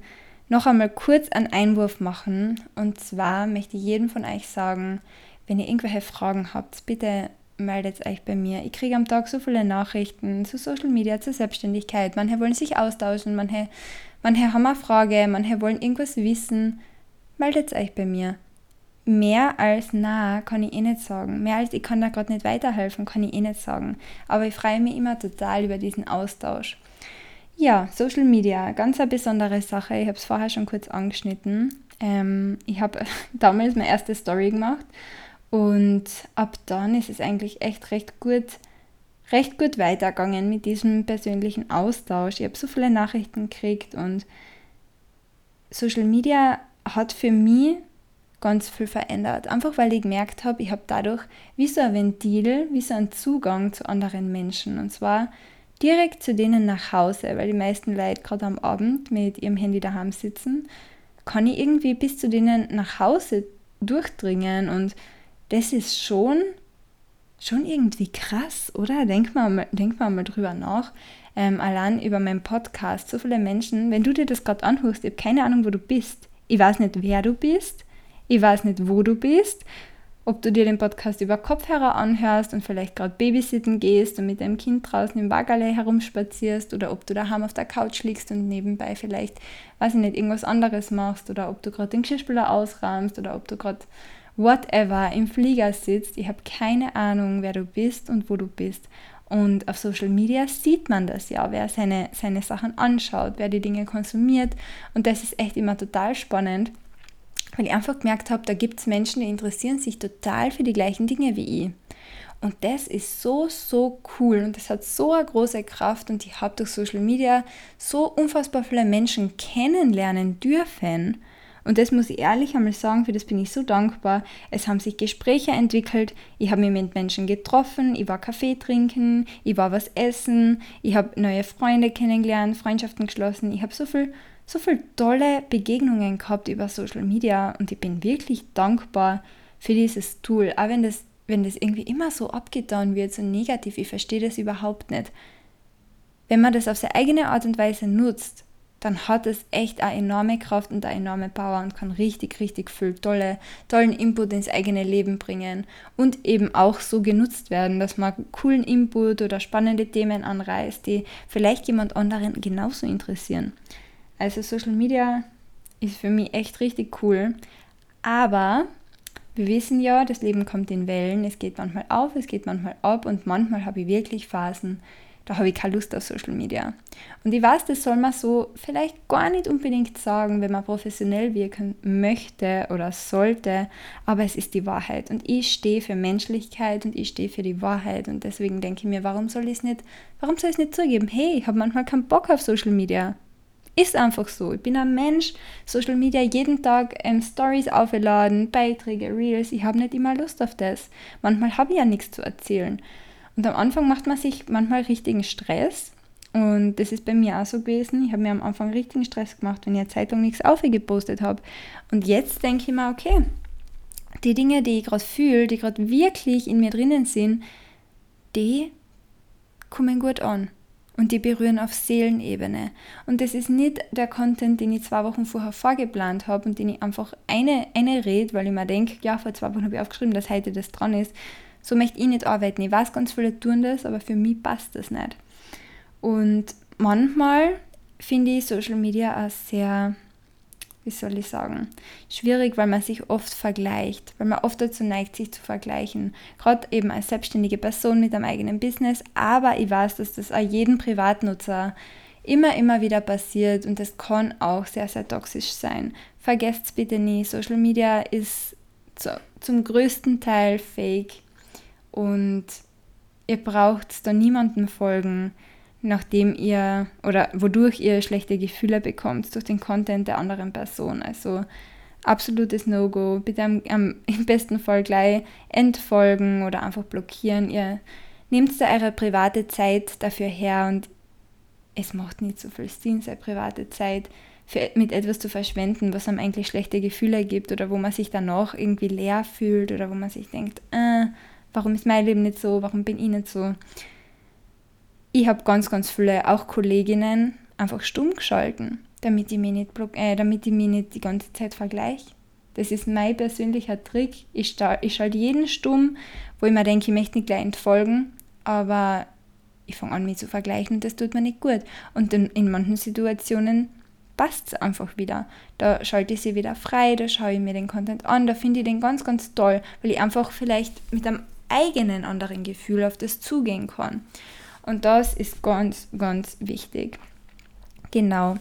noch 0.49 0.67
einmal 0.67 0.91
kurz 0.91 1.31
einen 1.31 1.47
Einwurf 1.47 1.99
machen. 1.99 2.61
Und 2.75 3.01
zwar 3.01 3.47
möchte 3.47 3.77
ich 3.77 3.83
jedem 3.83 4.11
von 4.11 4.25
euch 4.25 4.47
sagen, 4.49 5.01
wenn 5.47 5.59
ihr 5.59 5.67
irgendwelche 5.67 6.03
Fragen 6.03 6.53
habt, 6.53 6.85
bitte 6.87 7.31
meldet 7.65 8.07
euch 8.07 8.23
bei 8.23 8.35
mir. 8.35 8.63
Ich 8.65 8.73
kriege 8.73 8.97
am 8.97 9.07
Tag 9.07 9.29
so 9.29 9.39
viele 9.39 9.65
Nachrichten 9.65 10.45
zu 10.45 10.59
Social 10.59 10.89
Media, 10.89 11.21
zur 11.21 11.33
Selbstständigkeit. 11.33 12.17
Manche 12.17 12.39
wollen 12.41 12.55
sich 12.55 12.77
austauschen, 12.77 13.35
manche, 13.35 13.69
manche 14.23 14.53
haben 14.53 14.67
eine 14.67 14.77
Frage, 14.77 15.27
manche 15.29 15.61
wollen 15.61 15.81
irgendwas 15.81 16.17
wissen. 16.17 16.81
Meldet 17.39 17.73
euch 17.73 17.95
bei 17.95 18.05
mir. 18.05 18.37
Mehr 19.05 19.59
als 19.59 19.89
na 19.93 20.43
kann 20.43 20.63
ich 20.63 20.73
eh 20.73 20.81
nicht 20.81 21.01
sagen. 21.01 21.43
Mehr 21.43 21.57
als 21.57 21.73
ich 21.73 21.83
kann 21.83 22.01
da 22.01 22.09
gerade 22.09 22.33
nicht 22.33 22.45
weiterhelfen, 22.45 23.05
kann 23.05 23.25
ich 23.25 23.35
eh 23.35 23.41
nicht 23.41 23.61
sagen. 23.61 23.97
Aber 24.29 24.47
ich 24.47 24.55
freue 24.55 24.81
mich 24.81 24.97
immer 24.97 25.19
total 25.19 25.65
über 25.65 25.79
diesen 25.79 26.07
Austausch. 26.07 26.79
Ja, 27.57 27.89
Social 27.93 28.25
Media, 28.25 28.73
ganz 28.73 29.01
eine 29.01 29.09
besondere 29.09 29.61
Sache. 29.61 29.97
Ich 29.97 30.09
habe 30.09 30.19
es 30.19 30.25
vorher 30.25 30.51
schon 30.51 30.67
kurz 30.67 30.89
angeschnitten. 30.89 31.75
Ähm, 32.01 32.59
ich 32.67 32.81
habe 32.81 33.01
damals 33.33 33.75
meine 33.75 33.89
erste 33.89 34.15
Story 34.15 34.51
gemacht 34.51 34.87
und 35.53 36.05
ab 36.35 36.57
dann 36.65 36.95
ist 36.95 37.11
es 37.11 37.21
eigentlich 37.21 37.61
echt 37.61 37.91
recht 37.91 38.21
gut, 38.21 38.59
recht 39.33 39.59
gut 39.59 39.77
weitergegangen 39.77 40.49
mit 40.49 40.65
diesem 40.65 41.05
persönlichen 41.05 41.69
Austausch. 41.71 42.41
Ich 42.41 42.45
habe 42.45 42.57
so 42.57 42.67
viele 42.67 42.89
Nachrichten 42.89 43.51
gekriegt 43.51 43.95
und 43.95 44.25
Social 45.71 46.05
Media 46.05 46.59
hat 46.87 47.13
für 47.13 47.31
mich 47.31 47.77
ganz 48.41 48.71
viel 48.71 48.87
verändert. 48.87 49.47
Einfach 49.47 49.77
weil 49.77 49.93
ich 49.93 50.01
gemerkt 50.01 50.45
habe, 50.45 50.63
ich 50.63 50.71
habe 50.71 50.85
dadurch 50.87 51.21
wie 51.57 51.67
so 51.67 51.83
ein 51.83 51.93
Ventil, 51.93 52.69
wie 52.73 52.81
so 52.81 52.95
einen 52.95 53.13
Zugang 53.13 53.75
zu 53.75 53.87
anderen 53.87 54.33
Menschen. 54.33 54.79
Und 54.79 54.91
zwar 54.91 55.31
direkt 55.83 56.23
zu 56.23 56.35
denen 56.35 56.65
nach 56.65 56.93
Hause, 56.93 57.37
weil 57.37 57.49
die 57.49 57.59
meisten 57.59 57.95
Leute 57.95 58.23
gerade 58.23 58.47
am 58.47 58.59
Abend 58.59 59.11
mit 59.11 59.37
ihrem 59.37 59.59
Handy 59.59 59.81
daheim 59.81 60.13
sitzen, 60.13 60.67
kann 61.27 61.47
ich 61.47 61.59
irgendwie 61.59 61.93
bis 61.93 62.17
zu 62.17 62.31
denen 62.31 62.75
nach 62.75 63.01
Hause 63.01 63.45
durchdringen. 63.83 64.71
Und 64.71 64.97
das 65.53 65.75
ist 65.75 66.03
schon, 66.03 66.43
schon 67.39 67.67
irgendwie 67.67 68.11
krass, 68.11 68.73
oder? 68.75 69.05
Denk 69.05 69.35
mal, 69.35 69.67
denk 69.71 70.01
mal, 70.01 70.09
mal 70.09 70.25
drüber 70.25 70.55
nach. 70.55 70.93
Ähm, 71.37 71.61
allein 71.61 72.01
über 72.01 72.21
meinen 72.21 72.43
Podcast, 72.43 73.11
so 73.11 73.19
viele 73.19 73.39
Menschen, 73.39 73.91
wenn 73.91 74.03
du 74.03 74.15
dir 74.15 74.25
das 74.25 74.45
gerade 74.45 74.65
anhörst, 74.65 75.05
ich 75.05 75.11
habe 75.11 75.23
keine 75.23 75.45
Ahnung, 75.45 75.67
wo 75.67 75.71
du 75.71 75.79
bist. 75.79 76.29
Ich 76.49 76.59
weiß 76.59 76.79
nicht, 76.79 77.03
wer 77.03 77.21
du 77.21 77.35
bist. 77.35 77.85
Ich 78.29 78.41
weiß 78.41 78.65
nicht, 78.65 78.89
wo 78.89 79.03
du 79.03 79.15
bist. 79.15 79.67
Ob 80.25 80.41
du 80.41 80.53
dir 80.53 80.65
den 80.65 80.79
Podcast 80.79 81.21
über 81.21 81.37
Kopfhörer 81.37 81.97
anhörst 81.97 82.55
und 82.55 82.65
vielleicht 82.65 82.97
gerade 82.97 83.15
babysitten 83.19 83.79
gehst 83.79 84.19
und 84.19 84.27
mit 84.27 84.41
deinem 84.41 84.57
Kind 84.57 84.91
draußen 84.91 85.21
im 85.21 85.29
Wagale 85.29 85.65
herumspazierst 85.65 86.73
oder 86.73 86.93
ob 86.93 87.05
du 87.05 87.13
daheim 87.13 87.43
auf 87.43 87.53
der 87.53 87.65
Couch 87.67 88.05
liegst 88.05 88.31
und 88.31 88.49
nebenbei 88.49 88.95
vielleicht, 88.95 89.39
weiß 89.81 89.95
ich 89.95 90.01
nicht, 90.01 90.17
irgendwas 90.17 90.45
anderes 90.45 90.91
machst 90.93 91.29
oder 91.29 91.51
ob 91.51 91.61
du 91.61 91.73
gerade 91.73 91.91
den 91.91 92.03
Geschirrspüler 92.03 92.51
ausrahmst 92.51 93.19
oder 93.19 93.35
ob 93.35 93.49
du 93.49 93.57
gerade 93.59 93.81
whatever 94.37 95.13
im 95.13 95.27
Flieger 95.27 95.73
sitzt. 95.73 96.17
Ich 96.17 96.29
habe 96.29 96.39
keine 96.45 96.97
Ahnung, 96.97 97.43
wer 97.43 97.53
du 97.53 97.65
bist 97.65 98.11
und 98.11 98.29
wo 98.31 98.37
du 98.37 98.47
bist. 98.47 98.89
Und 99.27 99.69
auf 99.69 99.79
Social 99.79 100.09
Media 100.09 100.47
sieht 100.47 100.89
man 100.89 101.07
das 101.07 101.31
ja, 101.31 101.51
wer 101.51 101.69
seine, 101.69 102.11
seine 102.13 102.43
Sachen 102.43 102.77
anschaut, 102.77 103.35
wer 103.37 103.49
die 103.49 103.61
Dinge 103.61 103.87
konsumiert. 103.87 104.55
Und 104.95 105.07
das 105.07 105.23
ist 105.23 105.39
echt 105.39 105.57
immer 105.57 105.77
total 105.77 106.15
spannend 106.15 106.71
weil 107.57 107.67
ich 107.67 107.73
einfach 107.73 107.99
gemerkt 107.99 108.31
habe, 108.31 108.45
da 108.47 108.55
gibt 108.55 108.81
es 108.81 108.87
Menschen, 108.87 109.21
die 109.21 109.29
interessieren 109.29 109.79
sich 109.79 109.99
total 109.99 110.51
für 110.51 110.63
die 110.63 110.73
gleichen 110.73 111.07
Dinge 111.07 111.37
wie 111.37 111.65
ich. 111.65 111.71
Und 112.41 112.57
das 112.63 112.89
ist 112.89 113.23
so, 113.23 113.49
so 113.49 114.01
cool 114.19 114.39
und 114.39 114.57
das 114.57 114.69
hat 114.69 114.83
so 114.83 115.13
eine 115.13 115.25
große 115.25 115.63
Kraft 115.63 116.11
und 116.11 116.27
ich 116.27 116.41
habe 116.41 116.57
durch 116.57 116.71
Social 116.71 116.99
Media 116.99 117.45
so 117.79 118.09
unfassbar 118.09 118.65
viele 118.65 118.85
Menschen 118.85 119.37
kennenlernen 119.37 120.41
dürfen. 120.41 121.23
Und 121.65 121.79
das 121.79 121.93
muss 121.93 122.11
ich 122.11 122.19
ehrlich 122.19 122.55
einmal 122.55 122.73
sagen, 122.73 123.05
für 123.05 123.13
das 123.13 123.25
bin 123.25 123.39
ich 123.39 123.51
so 123.51 123.63
dankbar. 123.63 124.25
Es 124.51 124.67
haben 124.67 124.81
sich 124.81 124.97
Gespräche 124.97 125.53
entwickelt, 125.53 126.15
ich 126.39 126.51
habe 126.51 126.61
mich 126.61 126.71
mit 126.71 126.95
Menschen 126.95 127.27
getroffen, 127.27 127.95
ich 127.95 128.09
war 128.09 128.19
Kaffee 128.19 128.57
trinken, 128.57 129.27
ich 129.45 129.57
war 129.57 129.71
was 129.73 129.91
essen, 129.95 130.63
ich 130.83 130.97
habe 130.97 131.21
neue 131.21 131.45
Freunde 131.45 131.91
kennengelernt, 131.91 132.57
Freundschaften 132.57 133.07
geschlossen, 133.07 133.53
ich 133.53 133.63
habe 133.63 133.75
so 133.75 133.87
viel 133.87 134.13
so 134.45 134.59
viele 134.59 134.83
tolle 134.97 135.43
Begegnungen 135.49 136.19
gehabt 136.19 136.49
über 136.49 136.69
Social 136.69 137.03
Media 137.03 137.55
und 137.59 137.73
ich 137.73 137.79
bin 137.79 138.03
wirklich 138.03 138.45
dankbar 138.55 139.23
für 139.59 139.75
dieses 139.75 140.21
Tool. 140.23 140.53
Auch 140.57 140.69
wenn 140.69 140.83
das, 140.83 141.05
wenn 141.27 141.45
das 141.45 141.57
irgendwie 141.57 141.83
immer 141.83 142.11
so 142.11 142.31
abgetan 142.31 142.95
wird, 142.95 143.13
so 143.13 143.23
negativ, 143.23 143.79
ich 143.79 143.89
verstehe 143.89 144.21
das 144.21 144.39
überhaupt 144.39 144.91
nicht. 144.91 145.13
Wenn 146.29 146.41
man 146.41 146.53
das 146.53 146.69
auf 146.69 146.77
seine 146.77 146.95
eigene 146.95 147.29
Art 147.29 147.45
und 147.45 147.59
Weise 147.59 147.87
nutzt, 147.87 148.45
dann 148.83 149.07
hat 149.07 149.27
es 149.27 149.45
echt 149.53 149.81
eine 149.81 149.97
enorme 149.97 150.41
Kraft 150.41 150.73
und 150.73 150.85
eine 150.85 150.97
enorme 150.97 151.29
Power 151.29 151.63
und 151.63 151.77
kann 151.77 151.93
richtig, 151.93 152.41
richtig 152.41 152.69
viel 152.69 152.95
tolle, 152.95 153.39
tollen 153.69 153.93
Input 153.93 154.33
ins 154.33 154.49
eigene 154.49 154.83
Leben 154.83 155.19
bringen 155.19 155.67
und 155.97 156.27
eben 156.27 156.53
auch 156.53 156.81
so 156.81 157.01
genutzt 157.01 157.51
werden, 157.51 157.79
dass 157.79 157.97
man 157.97 158.13
coolen 158.33 158.65
Input 158.65 159.23
oder 159.23 159.39
spannende 159.39 159.87
Themen 159.87 160.25
anreißt, 160.25 160.85
die 160.85 161.05
vielleicht 161.29 161.69
jemand 161.69 161.95
anderen 161.95 162.41
genauso 162.41 162.85
interessieren. 162.87 163.53
Also 164.19 164.43
Social 164.43 164.73
Media 164.73 165.23
ist 165.79 165.97
für 165.97 166.11
mich 166.11 166.35
echt 166.35 166.59
richtig 166.59 167.03
cool. 167.03 167.35
Aber 168.03 168.67
wir 169.37 169.47
wissen 169.47 169.81
ja, 169.81 170.05
das 170.05 170.23
Leben 170.23 170.45
kommt 170.45 170.73
in 170.73 170.89
Wellen. 170.89 171.25
Es 171.25 171.39
geht 171.39 171.59
manchmal 171.59 171.85
auf, 171.89 172.17
es 172.17 172.27
geht 172.27 172.47
manchmal 172.47 172.75
ab 172.83 173.07
und 173.07 173.29
manchmal 173.29 173.65
habe 173.65 173.83
ich 173.83 173.87
wirklich 173.87 174.27
Phasen, 174.27 174.81
da 175.25 175.39
habe 175.39 175.49
ich 175.49 175.55
keine 175.55 175.75
Lust 175.75 175.95
auf 175.95 176.03
Social 176.03 176.35
Media. 176.35 176.75
Und 177.25 177.33
ich 177.33 177.43
weiß, 177.43 177.67
das 177.67 177.83
soll 177.83 177.97
man 177.97 178.13
so 178.13 178.51
vielleicht 178.55 179.09
gar 179.09 179.31
nicht 179.31 179.49
unbedingt 179.49 179.97
sagen, 179.99 180.41
wenn 180.41 180.53
man 180.53 180.65
professionell 180.65 181.35
wirken 181.35 181.77
möchte 181.83 182.67
oder 182.71 182.93
sollte, 182.93 183.69
aber 184.07 184.25
es 184.25 184.37
ist 184.37 184.55
die 184.55 184.67
Wahrheit. 184.67 185.11
Und 185.11 185.29
ich 185.29 185.53
stehe 185.53 185.81
für 185.81 185.95
Menschlichkeit 185.95 186.85
und 186.85 186.97
ich 186.97 187.09
stehe 187.09 187.29
für 187.29 187.43
die 187.43 187.63
Wahrheit. 187.63 188.09
Und 188.09 188.25
deswegen 188.25 188.61
denke 188.61 188.81
ich 188.81 188.85
mir, 188.87 189.05
warum 189.05 189.29
soll 189.29 189.45
ich 189.45 189.59
es 189.59 189.63
nicht, 189.63 189.83
warum 190.21 190.37
soll 190.37 190.51
ich 190.51 190.59
nicht 190.59 190.75
zugeben? 190.75 191.09
Hey, 191.09 191.35
ich 191.39 191.47
habe 191.47 191.59
manchmal 191.59 191.85
keinen 191.85 192.09
Bock 192.09 192.31
auf 192.31 192.43
Social 192.43 192.73
Media. 192.73 193.15
Ist 193.75 193.97
einfach 193.97 194.29
so. 194.29 194.53
Ich 194.53 194.61
bin 194.61 194.77
ein 194.77 194.95
Mensch, 194.95 195.33
Social 195.65 195.97
Media 195.97 196.21
jeden 196.21 196.63
Tag 196.63 196.95
ähm, 197.05 197.23
Stories 197.23 197.69
aufgeladen, 197.69 198.51
Beiträge, 198.51 199.17
Reels. 199.17 199.51
Ich 199.51 199.65
habe 199.65 199.79
nicht 199.79 199.95
immer 199.95 200.15
Lust 200.15 200.43
auf 200.43 200.55
das. 200.55 200.91
Manchmal 201.23 201.57
habe 201.57 201.73
ich 201.73 201.79
ja 201.79 201.87
nichts 201.87 202.11
zu 202.11 202.23
erzählen. 202.23 202.83
Und 203.37 203.47
am 203.47 203.57
Anfang 203.57 203.89
macht 203.89 204.07
man 204.07 204.17
sich 204.17 204.49
manchmal 204.49 204.83
richtigen 204.83 205.25
Stress. 205.25 205.93
Und 206.33 206.77
das 206.77 206.93
ist 206.93 207.05
bei 207.05 207.15
mir 207.15 207.39
auch 207.39 207.47
so 207.47 207.61
gewesen. 207.61 208.05
Ich 208.05 208.13
habe 208.13 208.23
mir 208.23 208.31
am 208.31 208.43
Anfang 208.43 208.71
richtigen 208.71 209.05
Stress 209.05 209.39
gemacht, 209.39 209.67
wenn 209.67 209.75
ich 209.75 209.81
eine 209.81 209.89
Zeitung 209.89 210.21
nichts 210.21 210.41
aufgepostet 210.41 211.21
habe. 211.21 211.43
Und 211.91 212.07
jetzt 212.07 212.43
denke 212.43 212.65
ich 212.69 212.75
mir, 212.75 212.91
okay, 212.91 213.27
die 214.25 214.35
Dinge, 214.35 214.63
die 214.63 214.79
ich 214.79 214.85
gerade 214.85 215.05
fühle, 215.05 215.47
die 215.47 215.59
gerade 215.59 215.89
wirklich 215.89 216.49
in 216.49 216.61
mir 216.61 216.71
drinnen 216.71 217.05
sind, 217.05 217.43
die 218.35 218.73
kommen 219.69 220.01
gut 220.01 220.21
an 220.21 220.49
und 220.97 221.13
die 221.13 221.19
berühren 221.19 221.59
auf 221.59 221.73
Seelenebene. 221.73 222.71
Und 223.07 223.21
das 223.21 223.35
ist 223.35 223.51
nicht 223.51 223.81
der 223.93 224.07
Content, 224.07 224.61
den 224.61 224.73
ich 224.73 224.85
zwei 224.85 225.05
Wochen 225.05 225.25
vorher 225.25 225.53
vorgeplant 225.53 226.27
habe 226.27 226.49
und 226.49 226.59
den 226.59 226.69
ich 226.69 226.83
einfach 226.83 227.15
eine, 227.27 227.67
eine 227.75 228.05
rede, 228.05 228.35
weil 228.35 228.47
ich 228.47 228.53
mir 228.53 228.67
denke, 228.67 228.97
ja, 229.03 229.19
vor 229.19 229.35
zwei 229.35 229.55
Wochen 229.55 229.65
habe 229.65 229.77
ich 229.77 229.81
aufgeschrieben, 229.81 230.15
dass 230.15 230.31
heute 230.31 230.53
das 230.53 230.71
dran 230.71 230.95
ist. 230.95 231.15
So 231.63 231.77
möchte 231.77 231.99
ich 231.99 232.07
nicht 232.07 232.27
arbeiten. 232.27 232.63
Ich 232.63 232.71
weiß, 232.71 232.93
ganz 232.93 233.13
viele 233.13 233.39
tun 233.39 233.63
das, 233.63 233.87
aber 233.87 234.01
für 234.01 234.17
mich 234.17 234.43
passt 234.43 234.75
das 234.75 234.91
nicht. 234.91 235.17
Und 236.01 236.47
manchmal 236.77 237.55
finde 237.99 238.33
ich 238.33 238.47
Social 238.47 238.77
Media 238.77 239.25
auch 239.25 239.31
sehr 239.31 239.95
wie 240.85 240.91
soll 240.91 241.17
ich 241.17 241.29
sagen, 241.29 241.69
schwierig, 242.09 242.57
weil 242.57 242.67
man 242.67 242.83
sich 242.83 243.09
oft 243.09 243.33
vergleicht, 243.33 244.15
weil 244.19 244.27
man 244.27 244.41
oft 244.41 244.61
dazu 244.61 244.83
neigt, 244.83 245.17
sich 245.17 245.33
zu 245.33 245.41
vergleichen. 245.41 246.15
Gerade 246.39 246.67
eben 246.71 246.91
als 246.91 247.09
selbstständige 247.09 247.59
Person 247.59 248.01
mit 248.01 248.15
einem 248.15 248.25
eigenen 248.25 248.59
Business, 248.59 249.03
aber 249.15 249.59
ich 249.59 249.71
weiß, 249.71 249.97
dass 249.97 250.15
das 250.15 250.33
auch 250.33 250.39
jedem 250.39 250.79
Privatnutzer 250.79 251.77
immer, 252.25 252.57
immer 252.57 252.81
wieder 252.81 253.01
passiert 253.01 253.67
und 253.67 253.79
das 253.79 253.97
kann 253.97 254.35
auch 254.41 254.67
sehr, 254.67 254.89
sehr 254.89 255.07
toxisch 255.07 255.53
sein. 255.53 255.95
Vergesst 256.19 256.75
bitte 256.75 256.99
nie, 256.99 257.25
Social 257.25 257.57
Media 257.57 258.01
ist 258.01 258.57
zu, 258.97 259.21
zum 259.41 259.65
größten 259.65 260.21
Teil 260.21 260.59
fake 260.59 261.15
und 261.93 262.47
ihr 263.29 263.37
braucht 263.37 264.07
da 264.07 264.13
niemandem 264.13 264.67
folgen 264.67 265.33
nachdem 265.83 266.35
ihr 266.35 266.87
oder 267.03 267.29
wodurch 267.35 267.81
ihr 267.81 268.01
schlechte 268.03 268.39
Gefühle 268.39 268.81
bekommt 268.81 269.35
durch 269.35 269.45
den 269.45 269.61
Content 269.61 270.09
der 270.09 270.19
anderen 270.19 270.53
Person. 270.53 271.03
Also 271.03 271.45
absolutes 272.05 272.67
No-Go. 272.67 273.21
Bitte 273.21 273.43
am, 273.43 273.63
am, 273.69 273.97
im 274.07 274.25
besten 274.25 274.61
Fall 274.61 274.85
gleich 274.85 275.25
entfolgen 275.49 276.45
oder 276.45 276.63
einfach 276.63 276.85
blockieren. 276.85 277.51
Ihr 277.51 277.81
nehmt 278.31 278.59
da 278.61 278.73
eure 278.73 278.93
private 278.93 279.49
Zeit 279.49 280.03
dafür 280.03 280.29
her 280.29 280.69
und 280.69 280.89
es 281.75 281.95
macht 281.95 282.23
nicht 282.23 282.39
so 282.39 282.49
viel 282.49 282.69
Sinn, 282.69 283.03
seine 283.03 283.17
private 283.17 283.69
Zeit 283.71 284.09
für, 284.47 284.71
mit 284.75 284.93
etwas 284.93 285.19
zu 285.19 285.29
verschwenden, 285.29 285.93
was 285.93 286.07
einem 286.07 286.19
eigentlich 286.19 286.47
schlechte 286.47 286.81
Gefühle 286.81 287.25
gibt 287.25 287.51
oder 287.51 287.71
wo 287.71 287.79
man 287.79 287.93
sich 287.93 288.11
danach 288.11 288.55
irgendwie 288.55 288.89
leer 288.89 289.25
fühlt 289.25 289.73
oder 289.73 289.91
wo 289.91 289.95
man 289.95 290.11
sich 290.11 290.29
denkt, 290.31 290.61
äh, 290.71 291.07
warum 291.53 291.75
ist 291.75 291.87
mein 291.87 292.07
Leben 292.07 292.23
nicht 292.23 292.39
so, 292.39 292.63
warum 292.63 292.85
bin 292.85 292.99
ich 292.99 293.09
nicht 293.09 293.29
so 293.29 293.55
ich 295.13 295.29
habe 295.29 295.45
ganz, 295.45 295.71
ganz 295.71 295.91
viele 295.91 296.27
auch 296.27 296.47
Kolleginnen 296.47 297.39
einfach 297.59 297.83
stumm 297.83 298.15
geschalten, 298.15 298.81
damit 299.03 299.31
ich 299.31 299.39
mich 299.39 299.53
nicht, 299.53 299.71
äh, 299.93 300.17
damit 300.17 300.47
ich 300.47 300.53
mich 300.53 300.69
nicht 300.69 300.95
die 300.95 301.01
ganze 301.01 301.33
Zeit 301.33 301.55
vergleiche. 301.55 302.11
Das 302.55 302.71
ist 302.71 302.87
mein 302.87 303.17
persönlicher 303.17 303.83
Trick. 303.83 304.27
Ich, 304.33 304.57
ich 304.81 304.95
schalte 304.95 305.19
jeden 305.19 305.49
stumm, 305.49 305.97
wo 306.41 306.47
ich 306.47 306.53
mir 306.53 306.65
denke, 306.65 306.91
ich 306.91 306.95
möchte 306.95 307.19
nicht 307.19 307.27
gleich 307.27 307.43
entfolgen, 307.43 308.13
aber 308.45 309.07
ich 309.67 309.77
fange 309.77 309.93
an, 309.93 310.05
mich 310.05 310.19
zu 310.19 310.27
vergleichen 310.27 310.77
und 310.77 310.85
das 310.85 310.97
tut 310.97 311.15
mir 311.15 311.21
nicht 311.21 311.41
gut. 311.41 311.61
Und 311.95 312.13
in, 312.13 312.27
in 312.27 312.51
manchen 312.51 312.77
Situationen 312.77 313.69
passt 314.17 314.49
es 314.49 314.55
einfach 314.55 314.97
wieder. 314.97 315.27
Da 315.57 315.85
schalte 315.85 316.15
ich 316.15 316.21
sie 316.21 316.35
wieder 316.35 316.55
frei, 316.55 316.97
da 316.97 317.09
schaue 317.09 317.33
ich 317.33 317.41
mir 317.41 317.55
den 317.55 317.69
Content 317.69 318.05
an, 318.05 318.27
da 318.27 318.35
finde 318.35 318.61
ich 318.61 318.65
den 318.65 318.81
ganz, 318.81 319.05
ganz 319.05 319.35
toll, 319.35 319.63
weil 319.81 319.91
ich 319.91 320.01
einfach 320.01 320.31
vielleicht 320.31 320.93
mit 320.93 321.07
einem 321.07 321.23
eigenen 321.53 322.05
anderen 322.05 322.43
Gefühl 322.43 322.85
auf 322.85 322.97
das 322.97 323.21
zugehen 323.21 323.67
kann. 323.67 324.05
Und 324.63 324.85
das 324.85 325.15
ist 325.15 325.43
ganz, 325.43 325.89
ganz 325.97 326.37
wichtig. 326.41 326.99
Genau. 327.91 328.37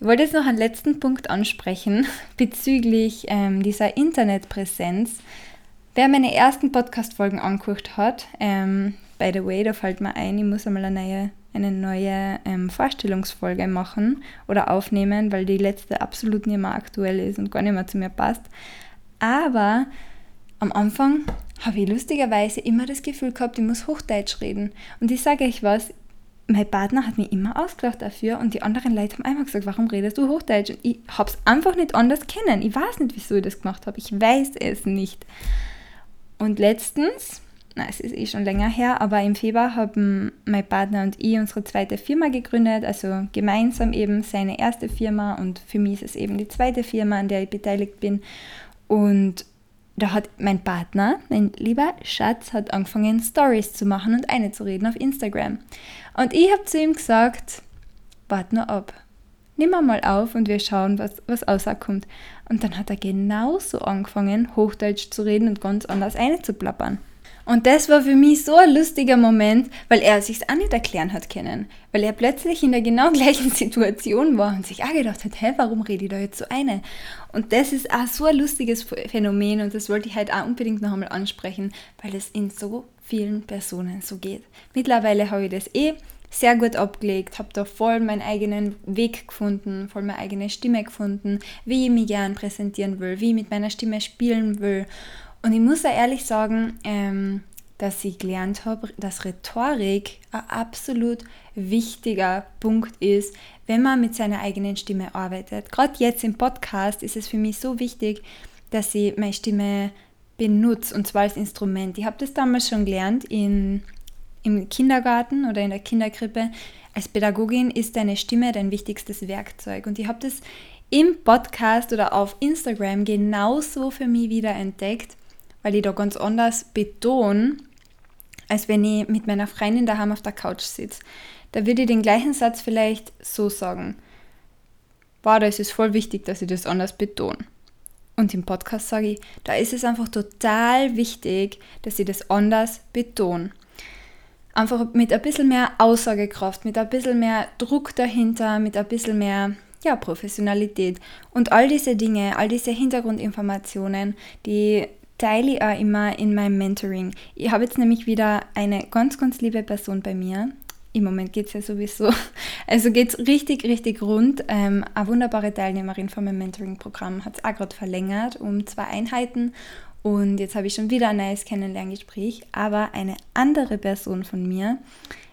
Ich 0.00 0.06
wollte 0.06 0.24
jetzt 0.24 0.34
noch 0.34 0.46
einen 0.46 0.58
letzten 0.58 0.98
Punkt 0.98 1.30
ansprechen 1.30 2.06
bezüglich 2.36 3.26
ähm, 3.28 3.62
dieser 3.62 3.96
Internetpräsenz. 3.96 5.18
Wer 5.94 6.08
meine 6.08 6.34
ersten 6.34 6.72
Podcast-Folgen 6.72 7.38
angeguckt 7.38 7.96
hat, 7.96 8.26
ähm, 8.40 8.94
by 9.18 9.30
the 9.32 9.44
way, 9.44 9.62
da 9.62 9.74
fällt 9.74 10.00
mir 10.00 10.16
ein, 10.16 10.38
ich 10.38 10.44
muss 10.44 10.66
einmal 10.66 10.86
eine 10.86 11.00
neue, 11.00 11.30
eine 11.52 11.70
neue 11.70 12.40
ähm, 12.46 12.70
Vorstellungsfolge 12.70 13.68
machen 13.68 14.24
oder 14.48 14.70
aufnehmen, 14.70 15.30
weil 15.30 15.44
die 15.44 15.58
letzte 15.58 16.00
absolut 16.00 16.46
nicht 16.46 16.58
mehr 16.58 16.74
aktuell 16.74 17.20
ist 17.20 17.38
und 17.38 17.50
gar 17.50 17.62
nicht 17.62 17.74
mehr 17.74 17.86
zu 17.86 17.98
mir 17.98 18.08
passt. 18.08 18.42
Aber 19.20 19.86
am 20.62 20.70
Anfang 20.70 21.24
habe 21.60 21.80
ich 21.80 21.88
lustigerweise 21.88 22.60
immer 22.60 22.86
das 22.86 23.02
Gefühl 23.02 23.32
gehabt, 23.32 23.58
ich 23.58 23.64
muss 23.64 23.88
Hochdeutsch 23.88 24.40
reden. 24.40 24.70
Und 25.00 25.10
ich 25.10 25.20
sage 25.20 25.44
euch 25.44 25.64
was, 25.64 25.92
mein 26.46 26.70
Partner 26.70 27.04
hat 27.04 27.18
mich 27.18 27.32
immer 27.32 27.60
ausgelacht 27.60 28.00
dafür 28.00 28.38
und 28.38 28.54
die 28.54 28.62
anderen 28.62 28.94
Leute 28.94 29.16
haben 29.16 29.24
einfach 29.24 29.46
gesagt, 29.46 29.66
warum 29.66 29.88
redest 29.88 30.18
du 30.18 30.28
Hochdeutsch? 30.28 30.70
Und 30.70 30.78
ich 30.82 31.00
habe 31.08 31.30
es 31.30 31.38
einfach 31.44 31.74
nicht 31.74 31.96
anders 31.96 32.28
kennen. 32.28 32.62
Ich 32.62 32.74
weiß 32.74 33.00
nicht, 33.00 33.16
wieso 33.16 33.34
ich 33.34 33.42
das 33.42 33.60
gemacht 33.60 33.88
habe. 33.88 33.98
Ich 33.98 34.12
weiß 34.12 34.52
es 34.60 34.86
nicht. 34.86 35.26
Und 36.38 36.60
letztens, 36.60 37.42
na, 37.74 37.86
es 37.88 37.98
ist 37.98 38.14
eh 38.14 38.26
schon 38.26 38.44
länger 38.44 38.68
her, 38.68 39.00
aber 39.00 39.20
im 39.20 39.34
Februar 39.34 39.74
haben 39.74 40.30
mein 40.44 40.66
Partner 40.66 41.02
und 41.02 41.16
ich 41.18 41.38
unsere 41.38 41.64
zweite 41.64 41.98
Firma 41.98 42.28
gegründet, 42.28 42.84
also 42.84 43.26
gemeinsam 43.32 43.92
eben 43.92 44.22
seine 44.22 44.60
erste 44.60 44.88
Firma 44.88 45.34
und 45.34 45.58
für 45.58 45.80
mich 45.80 45.94
ist 45.94 46.10
es 46.10 46.16
eben 46.16 46.38
die 46.38 46.48
zweite 46.48 46.84
Firma, 46.84 47.18
an 47.18 47.26
der 47.26 47.42
ich 47.42 47.50
beteiligt 47.50 47.98
bin. 47.98 48.22
Und 48.86 49.44
da 49.96 50.12
hat 50.12 50.30
mein 50.38 50.64
Partner, 50.64 51.18
mein 51.28 51.52
lieber 51.56 51.94
Schatz, 52.02 52.52
hat 52.52 52.72
angefangen, 52.72 53.20
Stories 53.20 53.72
zu 53.74 53.84
machen 53.84 54.14
und 54.14 54.30
eine 54.30 54.50
zu 54.52 54.64
reden 54.64 54.86
auf 54.86 54.96
Instagram. 54.96 55.58
Und 56.14 56.32
ich 56.32 56.50
habe 56.50 56.64
zu 56.64 56.80
ihm 56.80 56.94
gesagt, 56.94 57.62
warte 58.28 58.54
nur 58.54 58.70
ab. 58.70 58.92
Nimm 59.56 59.70
mal 59.70 60.00
auf 60.00 60.34
und 60.34 60.48
wir 60.48 60.58
schauen, 60.58 60.98
was, 60.98 61.22
was 61.26 61.46
rauskommt. 61.46 62.06
Und 62.48 62.64
dann 62.64 62.78
hat 62.78 62.88
er 62.90 62.96
genauso 62.96 63.80
angefangen, 63.80 64.56
Hochdeutsch 64.56 65.10
zu 65.10 65.22
reden 65.22 65.48
und 65.48 65.60
ganz 65.60 65.84
anders 65.84 66.16
einzuplappern. 66.16 66.98
Und 67.44 67.66
das 67.66 67.88
war 67.88 68.02
für 68.02 68.14
mich 68.14 68.44
so 68.44 68.56
ein 68.56 68.74
lustiger 68.74 69.16
Moment, 69.16 69.70
weil 69.88 70.00
er 70.00 70.22
sich 70.22 70.48
auch 70.48 70.54
nicht 70.54 70.72
erklären 70.72 71.12
hat 71.12 71.28
können. 71.28 71.66
Weil 71.90 72.04
er 72.04 72.12
plötzlich 72.12 72.62
in 72.62 72.72
der 72.72 72.82
genau 72.82 73.10
gleichen 73.12 73.50
Situation 73.50 74.38
war 74.38 74.54
und 74.54 74.66
sich 74.66 74.84
auch 74.84 74.92
gedacht 74.92 75.24
hat, 75.24 75.40
hä, 75.40 75.54
warum 75.56 75.82
rede 75.82 76.04
ich 76.04 76.10
da 76.10 76.18
jetzt 76.18 76.38
so 76.38 76.44
eine? 76.48 76.82
Und 77.32 77.52
das 77.52 77.72
ist 77.72 77.92
auch 77.92 78.06
so 78.06 78.26
ein 78.26 78.36
lustiges 78.36 78.82
Phänomen 78.82 79.60
und 79.60 79.74
das 79.74 79.88
wollte 79.88 80.08
ich 80.08 80.14
halt 80.14 80.32
auch 80.32 80.46
unbedingt 80.46 80.82
noch 80.82 80.92
einmal 80.92 81.08
ansprechen, 81.08 81.72
weil 82.02 82.14
es 82.14 82.28
in 82.30 82.50
so 82.50 82.84
vielen 83.02 83.42
Personen 83.42 84.02
so 84.02 84.18
geht. 84.18 84.44
Mittlerweile 84.74 85.30
habe 85.30 85.44
ich 85.44 85.50
das 85.50 85.70
eh 85.74 85.94
sehr 86.32 86.56
gut 86.56 86.76
abgelegt, 86.76 87.38
habe 87.38 87.50
da 87.52 87.64
voll 87.64 88.00
meinen 88.00 88.22
eigenen 88.22 88.76
Weg 88.86 89.28
gefunden, 89.28 89.88
voll 89.90 90.02
meine 90.02 90.18
eigene 90.18 90.48
Stimme 90.48 90.82
gefunden, 90.82 91.40
wie 91.64 91.84
ich 91.84 91.90
mich 91.90 92.06
gern 92.06 92.34
präsentieren 92.34 92.98
will, 93.00 93.20
wie 93.20 93.28
ich 93.28 93.34
mit 93.34 93.50
meiner 93.50 93.70
Stimme 93.70 94.00
spielen 94.00 94.60
will. 94.60 94.86
Und 95.42 95.52
ich 95.52 95.60
muss 95.60 95.84
auch 95.84 95.90
ehrlich 95.90 96.24
sagen, 96.24 96.78
ähm, 96.84 97.42
dass 97.78 98.04
ich 98.04 98.18
gelernt 98.18 98.64
habe, 98.64 98.90
dass 98.96 99.24
Rhetorik 99.24 100.20
ein 100.30 100.48
absolut 100.48 101.24
wichtiger 101.56 102.46
Punkt 102.60 102.94
ist, 103.02 103.34
wenn 103.66 103.82
man 103.82 104.00
mit 104.00 104.14
seiner 104.14 104.40
eigenen 104.40 104.76
Stimme 104.76 105.14
arbeitet. 105.16 105.72
Gerade 105.72 105.94
jetzt 105.98 106.22
im 106.22 106.34
Podcast 106.34 107.02
ist 107.02 107.16
es 107.16 107.26
für 107.26 107.38
mich 107.38 107.58
so 107.58 107.80
wichtig, 107.80 108.22
dass 108.70 108.94
ich 108.94 109.16
meine 109.16 109.32
Stimme 109.32 109.90
benutze 110.38 110.94
und 110.94 111.08
zwar 111.08 111.22
als 111.22 111.36
Instrument. 111.36 111.98
Ich 111.98 112.04
habe 112.04 112.16
das 112.18 112.32
damals 112.32 112.68
schon 112.68 112.84
gelernt 112.84 113.24
in, 113.24 113.82
im 114.44 114.68
Kindergarten 114.68 115.48
oder 115.50 115.60
in 115.60 115.70
der 115.70 115.78
Kinderkrippe. 115.80 116.52
Als 116.94 117.08
Pädagogin 117.08 117.70
ist 117.70 117.96
deine 117.96 118.16
Stimme 118.16 118.52
dein 118.52 118.70
wichtigstes 118.70 119.26
Werkzeug 119.26 119.86
und 119.88 119.98
ich 119.98 120.06
habe 120.06 120.20
das 120.20 120.40
im 120.90 121.22
Podcast 121.24 121.92
oder 121.92 122.12
auf 122.12 122.36
Instagram 122.38 123.04
genauso 123.04 123.90
für 123.90 124.06
mich 124.06 124.28
wieder 124.30 124.50
entdeckt, 124.50 125.16
weil 125.62 125.74
ich 125.74 125.82
da 125.82 125.92
ganz 125.92 126.16
anders 126.16 126.64
betone, 126.72 127.56
als 128.48 128.68
wenn 128.68 128.84
ich 128.84 129.08
mit 129.08 129.26
meiner 129.26 129.46
Freundin 129.46 129.86
daheim 129.86 130.12
auf 130.12 130.22
der 130.22 130.32
Couch 130.32 130.62
sitze. 130.62 131.00
Da 131.52 131.66
würde 131.66 131.82
ich 131.82 131.88
den 131.88 132.02
gleichen 132.02 132.34
Satz 132.34 132.60
vielleicht 132.60 133.12
so 133.24 133.48
sagen. 133.48 133.96
Wow, 135.22 135.38
da 135.38 135.46
ist 135.46 135.60
es 135.60 135.70
voll 135.70 135.92
wichtig, 135.92 136.24
dass 136.24 136.42
ich 136.42 136.48
das 136.48 136.66
anders 136.66 136.96
betone. 136.96 137.38
Und 138.16 138.34
im 138.34 138.44
Podcast 138.44 138.88
sage 138.88 139.12
ich, 139.12 139.20
da 139.44 139.54
ist 139.54 139.72
es 139.72 139.84
einfach 139.84 140.08
total 140.08 140.96
wichtig, 140.96 141.58
dass 141.82 141.98
ich 141.98 142.06
das 142.06 142.28
anders 142.30 142.80
betone. 142.92 143.50
Einfach 144.54 144.92
mit 144.92 145.12
ein 145.12 145.22
bisschen 145.22 145.48
mehr 145.48 145.72
Aussagekraft, 145.78 146.64
mit 146.64 146.76
ein 146.76 146.90
bisschen 146.90 147.18
mehr 147.18 147.48
Druck 147.58 147.96
dahinter, 147.96 148.58
mit 148.58 148.76
ein 148.76 148.86
bisschen 148.86 149.18
mehr 149.18 149.56
ja, 149.82 149.96
Professionalität. 149.96 151.00
Und 151.30 151.52
all 151.52 151.68
diese 151.68 151.96
Dinge, 151.96 152.36
all 152.36 152.48
diese 152.48 152.70
Hintergrundinformationen, 152.70 154.14
die 154.44 154.88
teile 155.18 155.54
ich 155.54 155.62
auch 155.62 155.78
immer 155.78 156.18
in 156.18 156.34
meinem 156.34 156.58
Mentoring. 156.58 157.14
Ich 157.34 157.50
habe 157.50 157.64
jetzt 157.64 157.78
nämlich 157.78 158.06
wieder 158.06 158.40
eine 158.54 158.86
ganz, 158.90 159.18
ganz 159.18 159.40
liebe 159.40 159.62
Person 159.62 160.02
bei 160.02 160.14
mir, 160.14 160.52
im 160.92 161.04
Moment 161.04 161.32
geht 161.32 161.46
es 161.46 161.52
ja 161.52 161.62
sowieso. 161.62 162.10
Also 162.66 162.90
geht 162.90 163.10
es 163.10 163.26
richtig, 163.26 163.64
richtig 163.64 164.00
rund. 164.02 164.44
Ähm, 164.48 164.84
eine 164.94 165.06
wunderbare 165.06 165.52
Teilnehmerin 165.52 166.08
von 166.08 166.24
meinem 166.24 166.38
Mentoring-Programm 166.38 167.24
hat 167.24 167.38
es 167.38 167.44
auch 167.44 167.54
gerade 167.54 167.74
verlängert 167.74 168.36
um 168.36 168.66
zwei 168.66 168.84
Einheiten. 168.84 169.52
Und 170.02 170.38
jetzt 170.38 170.54
habe 170.54 170.68
ich 170.68 170.74
schon 170.74 170.90
wieder 170.90 171.08
ein 171.08 171.18
neues 171.18 171.44
Kennenlerngespräch. 171.44 172.42
Aber 172.52 172.94
eine 172.94 173.16
andere 173.34 173.78
Person 173.78 174.24
von 174.24 174.46
mir, 174.46 174.78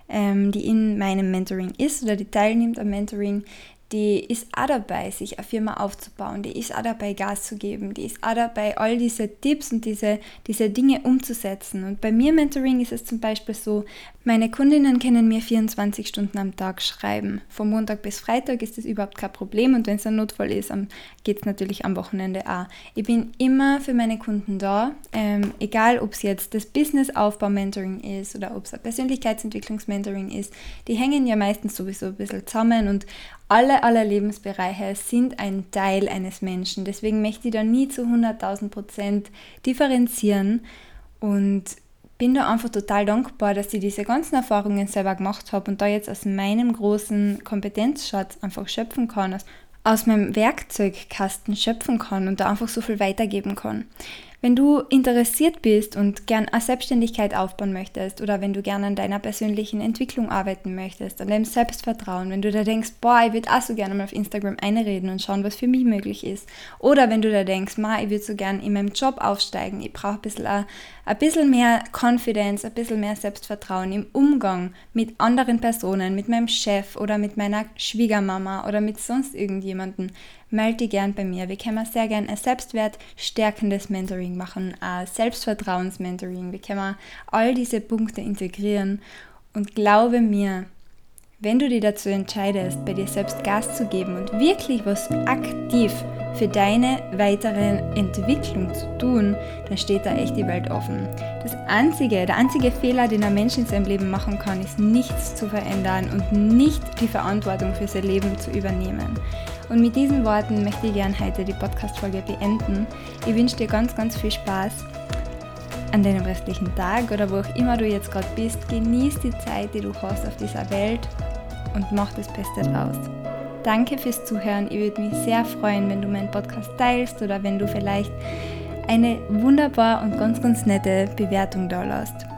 ähm, 0.10 0.52
die 0.52 0.66
in 0.66 0.98
meinem 0.98 1.32
Mentoring 1.32 1.74
ist 1.78 2.04
oder 2.04 2.16
die 2.16 2.26
teilnimmt 2.26 2.80
am 2.80 2.90
Mentoring, 2.90 3.44
die 3.92 4.20
ist 4.20 4.48
auch 4.56 4.68
dabei, 4.68 5.10
sich 5.10 5.40
eine 5.40 5.48
Firma 5.48 5.76
aufzubauen, 5.76 6.44
die 6.44 6.58
ist 6.58 6.76
auch 6.76 6.84
dabei, 6.84 7.14
Gas 7.14 7.44
zu 7.44 7.56
geben, 7.56 7.96
die 7.96 8.06
ist 8.06 8.24
auch 8.24 8.36
dabei, 8.36 8.78
all 8.78 8.98
diese 8.98 9.28
Tipps 9.28 9.72
und 9.72 9.84
diese, 9.86 10.20
diese 10.46 10.70
Dinge 10.70 11.02
umzusetzen. 11.02 11.84
Und 11.84 12.00
bei 12.00 12.12
mir 12.12 12.32
Mentoring 12.32 12.82
ist 12.82 12.92
es 12.92 13.04
zum 13.04 13.20
Beispiel 13.20 13.56
so, 13.56 13.86
meine 14.26 14.52
Kundinnen 14.52 15.00
können 15.00 15.28
mir 15.28 15.42
24 15.42 16.08
Stunden 16.08 16.38
am 16.38 16.56
Tag 16.56 16.84
schreiben. 16.84 17.42
Von 17.50 17.72
Montag 17.72 18.04
bis 18.04 18.20
Freitag 18.20 18.62
ist 18.62 18.78
das 18.78 18.86
überhaupt 18.86 19.18
kein 19.18 19.34
Problem 19.34 19.74
und 19.74 19.88
wenn 19.88 19.96
es 19.96 20.06
ein 20.06 20.18
Notfall 20.18 20.52
ist, 20.52 20.72
geht 21.24 21.38
es 21.38 21.46
natürlich 21.46 21.84
am 21.84 21.96
Wochenende 21.96 22.46
auch. 22.48 22.66
Ich 22.94 23.06
bin 23.06 23.32
immer 23.40 23.82
für 23.82 23.96
meine 23.96 24.20
Kunden 24.20 24.60
da, 24.60 24.92
ähm, 25.14 25.54
egal 25.60 25.98
ob 25.98 26.14
es 26.14 26.22
jetzt 26.22 26.54
das 26.54 26.68
Business-Aufbau-Mentoring 26.68 28.02
ist 28.02 28.36
oder 28.36 28.56
ob 28.56 28.66
es 28.66 28.74
ein 28.74 28.82
Persönlichkeitsentwicklungs-Mentoring 28.82 30.30
ist. 30.30 30.54
Die 30.88 30.94
hängen 30.94 31.26
ja 31.26 31.36
meistens 31.36 31.76
sowieso 31.76 32.08
ein 32.08 32.16
bisschen 32.16 32.46
zusammen 32.46 32.88
und 32.88 33.08
alle, 33.50 33.84
alle 33.84 34.04
Lebensbereiche 34.04 34.96
sind 34.96 35.40
ein 35.40 35.72
Teil 35.72 36.08
eines 36.08 36.42
Menschen. 36.42 36.86
Deswegen 36.86 37.22
möchte 37.22 37.48
ich 37.48 37.54
da 37.54 37.64
nie 37.64 37.88
zu 37.88 38.04
100.000 38.04 38.70
Prozent 38.70 39.32
differenzieren 39.66 40.62
und 41.20 41.64
bin 42.20 42.36
da 42.36 42.52
einfach 42.52 42.70
total 42.70 43.06
dankbar, 43.06 43.56
dass 43.56 43.74
ich 43.74 43.80
diese 43.80 44.04
ganzen 44.04 44.36
Erfahrungen 44.36 44.88
selber 44.88 45.16
gemacht 45.16 45.52
habe 45.52 45.72
und 45.72 45.82
da 45.82 45.88
jetzt 45.88 46.10
aus 46.10 46.26
meinem 46.26 46.74
großen 46.74 47.44
Kompetenzschatz 47.44 48.38
einfach 48.42 48.68
schöpfen 48.68 49.08
kann, 49.08 49.36
aus 49.84 50.06
meinem 50.06 50.36
Werkzeugkasten 50.36 51.56
schöpfen 51.56 51.98
kann 51.98 52.28
und 52.28 52.40
da 52.40 52.50
einfach 52.50 52.68
so 52.68 52.82
viel 52.82 53.00
weitergeben 53.00 53.56
kann. 53.56 53.86
Wenn 54.42 54.56
du 54.56 54.80
interessiert 54.90 55.62
bist 55.62 55.98
und 55.98 56.26
gern 56.26 56.48
eine 56.48 56.62
Selbstständigkeit 56.62 57.36
aufbauen 57.36 57.74
möchtest 57.74 58.22
oder 58.22 58.40
wenn 58.40 58.54
du 58.54 58.62
gern 58.62 58.86
an 58.86 58.96
deiner 58.96 59.20
persönlichen 59.20 59.82
Entwicklung 59.82 60.30
arbeiten 60.30 60.76
möchtest, 60.76 61.20
an 61.20 61.28
deinem 61.28 61.44
Selbstvertrauen, 61.44 62.30
wenn 62.30 62.42
du 62.42 62.50
da 62.50 62.64
denkst, 62.64 62.94
boah, 63.02 63.22
ich 63.28 63.34
würde 63.34 63.52
auch 63.52 63.62
so 63.62 63.76
gerne 63.76 63.96
mal 63.96 64.06
auf 64.06 64.14
Instagram 64.14 64.56
einreden 64.62 65.10
und 65.10 65.22
schauen, 65.22 65.44
was 65.44 65.58
für 65.58 65.68
mich 65.68 65.84
möglich 65.84 66.26
ist. 66.26 66.48
Oder 66.80 67.10
wenn 67.10 67.22
du 67.22 67.30
da 67.30 67.44
denkst, 67.44 67.78
ma, 67.78 68.02
ich 68.02 68.10
würde 68.10 68.24
so 68.24 68.34
gern 68.34 68.62
in 68.62 68.72
meinem 68.72 68.94
Job 68.94 69.18
aufsteigen, 69.18 69.82
ich 69.82 69.92
brauche 69.92 70.14
ein 70.14 70.22
bisschen, 70.22 70.48
ein, 70.48 70.66
ein 71.04 71.18
bisschen 71.18 71.50
mehr 71.50 71.84
Confidence, 71.92 72.64
ein 72.64 72.72
bisschen 72.72 73.02
mehr 73.02 73.18
Selbstvertrauen 73.18 73.92
im 73.92 74.08
Umgang 74.14 74.74
mit 74.94 75.20
anderen 75.20 75.60
Personen, 75.60 76.16
mit 76.16 76.30
meinem 76.30 76.48
Chef 76.48 76.96
oder 76.96 77.18
mit 77.18 77.36
meiner 77.36 77.66
Schwiegermama 77.76 78.66
oder 78.66 78.80
mit 78.80 79.02
sonst 79.02 79.36
irgendjemandem 79.36 80.12
melde 80.50 80.78
dich 80.78 80.90
gern 80.90 81.14
bei 81.14 81.24
mir. 81.24 81.50
Wir 81.50 81.58
können 81.58 81.86
sehr 81.86 82.08
gern 82.08 82.28
ein 82.28 82.38
selbstwertstärkendes 82.38 83.90
Mentoring 83.90 84.38
machen, 84.38 84.76
ein 84.80 85.08
Selbstvertrauensmentoring. 85.08 86.52
Wir 86.52 86.60
können 86.60 86.96
all 87.28 87.54
diese 87.54 87.82
Punkte 87.82 88.22
integrieren 88.22 89.02
und 89.54 89.76
glaube 89.76 90.22
mir, 90.22 90.66
wenn 91.42 91.58
du 91.58 91.70
dich 91.70 91.80
dazu 91.80 92.10
entscheidest, 92.10 92.84
bei 92.84 92.92
dir 92.92 93.08
selbst 93.08 93.46
Gas 93.46 93.78
zu 93.78 93.86
geben 93.86 94.18
und 94.18 94.32
wirklich 94.34 94.86
was 94.86 95.10
aktiv 95.26 95.94
für 96.34 96.50
deine 96.50 97.02
weitere 97.14 97.78
Entwicklung 97.96 98.74
zu 98.74 98.86
tun, 98.98 99.38
dann 99.68 99.78
steht 99.78 100.06
da 100.06 100.16
echt 100.16 100.36
die 100.36 100.46
Welt 100.46 100.70
offen. 100.70 101.08
Das 101.42 101.56
einzige, 101.68 102.26
der 102.26 102.36
einzige 102.36 102.72
Fehler, 102.72 103.08
den 103.08 103.24
ein 103.24 103.34
Mensch 103.34 103.58
in 103.58 103.66
seinem 103.66 103.86
Leben 103.86 104.10
machen 104.10 104.38
kann, 104.38 104.60
ist 104.60 104.80
nichts 104.80 105.36
zu 105.36 105.48
verändern 105.48 106.10
und 106.12 106.58
nicht 106.58 106.82
die 107.00 107.08
Verantwortung 107.08 107.74
für 107.74 107.88
sein 107.88 108.04
Leben 108.04 108.38
zu 108.38 108.52
übernehmen. 108.52 109.18
Und 109.70 109.82
mit 109.82 109.96
diesen 109.96 110.26
Worten 110.26 110.64
möchte 110.64 110.88
ich 110.88 110.94
gerne 110.94 111.18
heute 111.20 111.46
die 111.46 111.54
Podcast-Folge 111.54 112.24
beenden. 112.26 112.88
Ich 113.26 113.36
wünsche 113.36 113.56
dir 113.56 113.68
ganz, 113.68 113.96
ganz 113.96 114.18
viel 114.18 114.32
Spaß 114.32 114.74
an 115.92 116.04
deinem 116.04 116.24
restlichen 116.24 116.74
Tag 116.76 117.12
oder 117.12 117.30
wo 117.30 117.38
auch 117.38 117.56
immer 117.56 117.78
du 117.78 117.86
jetzt 117.86 118.12
gerade 118.12 118.28
bist. 118.36 118.68
Genieß 118.68 119.20
die 119.20 119.32
Zeit, 119.32 119.74
die 119.74 119.82
du 119.82 119.94
hast 119.94 120.26
auf 120.26 120.36
dieser 120.38 120.70
Welt 120.72 121.08
und 121.76 121.92
mach 121.92 122.12
das 122.14 122.28
Beste 122.28 122.64
draus. 122.64 122.98
Danke 123.64 123.98
fürs 123.98 124.26
Zuhören. 124.26 124.68
Ich 124.72 124.80
würde 124.80 125.02
mich 125.02 125.14
sehr 125.24 125.46
freuen, 125.46 125.90
wenn 125.90 126.02
du 126.02 126.08
meinen 126.08 126.32
Podcast 126.32 126.72
teilst 126.78 127.22
oder 127.22 127.42
wenn 127.44 127.60
du 127.60 127.68
vielleicht 127.68 128.12
eine 128.88 129.20
wunderbar 129.30 130.02
und 130.02 130.18
ganz, 130.18 130.42
ganz 130.42 130.66
nette 130.66 131.08
Bewertung 131.16 131.70
da 131.70 131.84
lässt. 131.84 132.29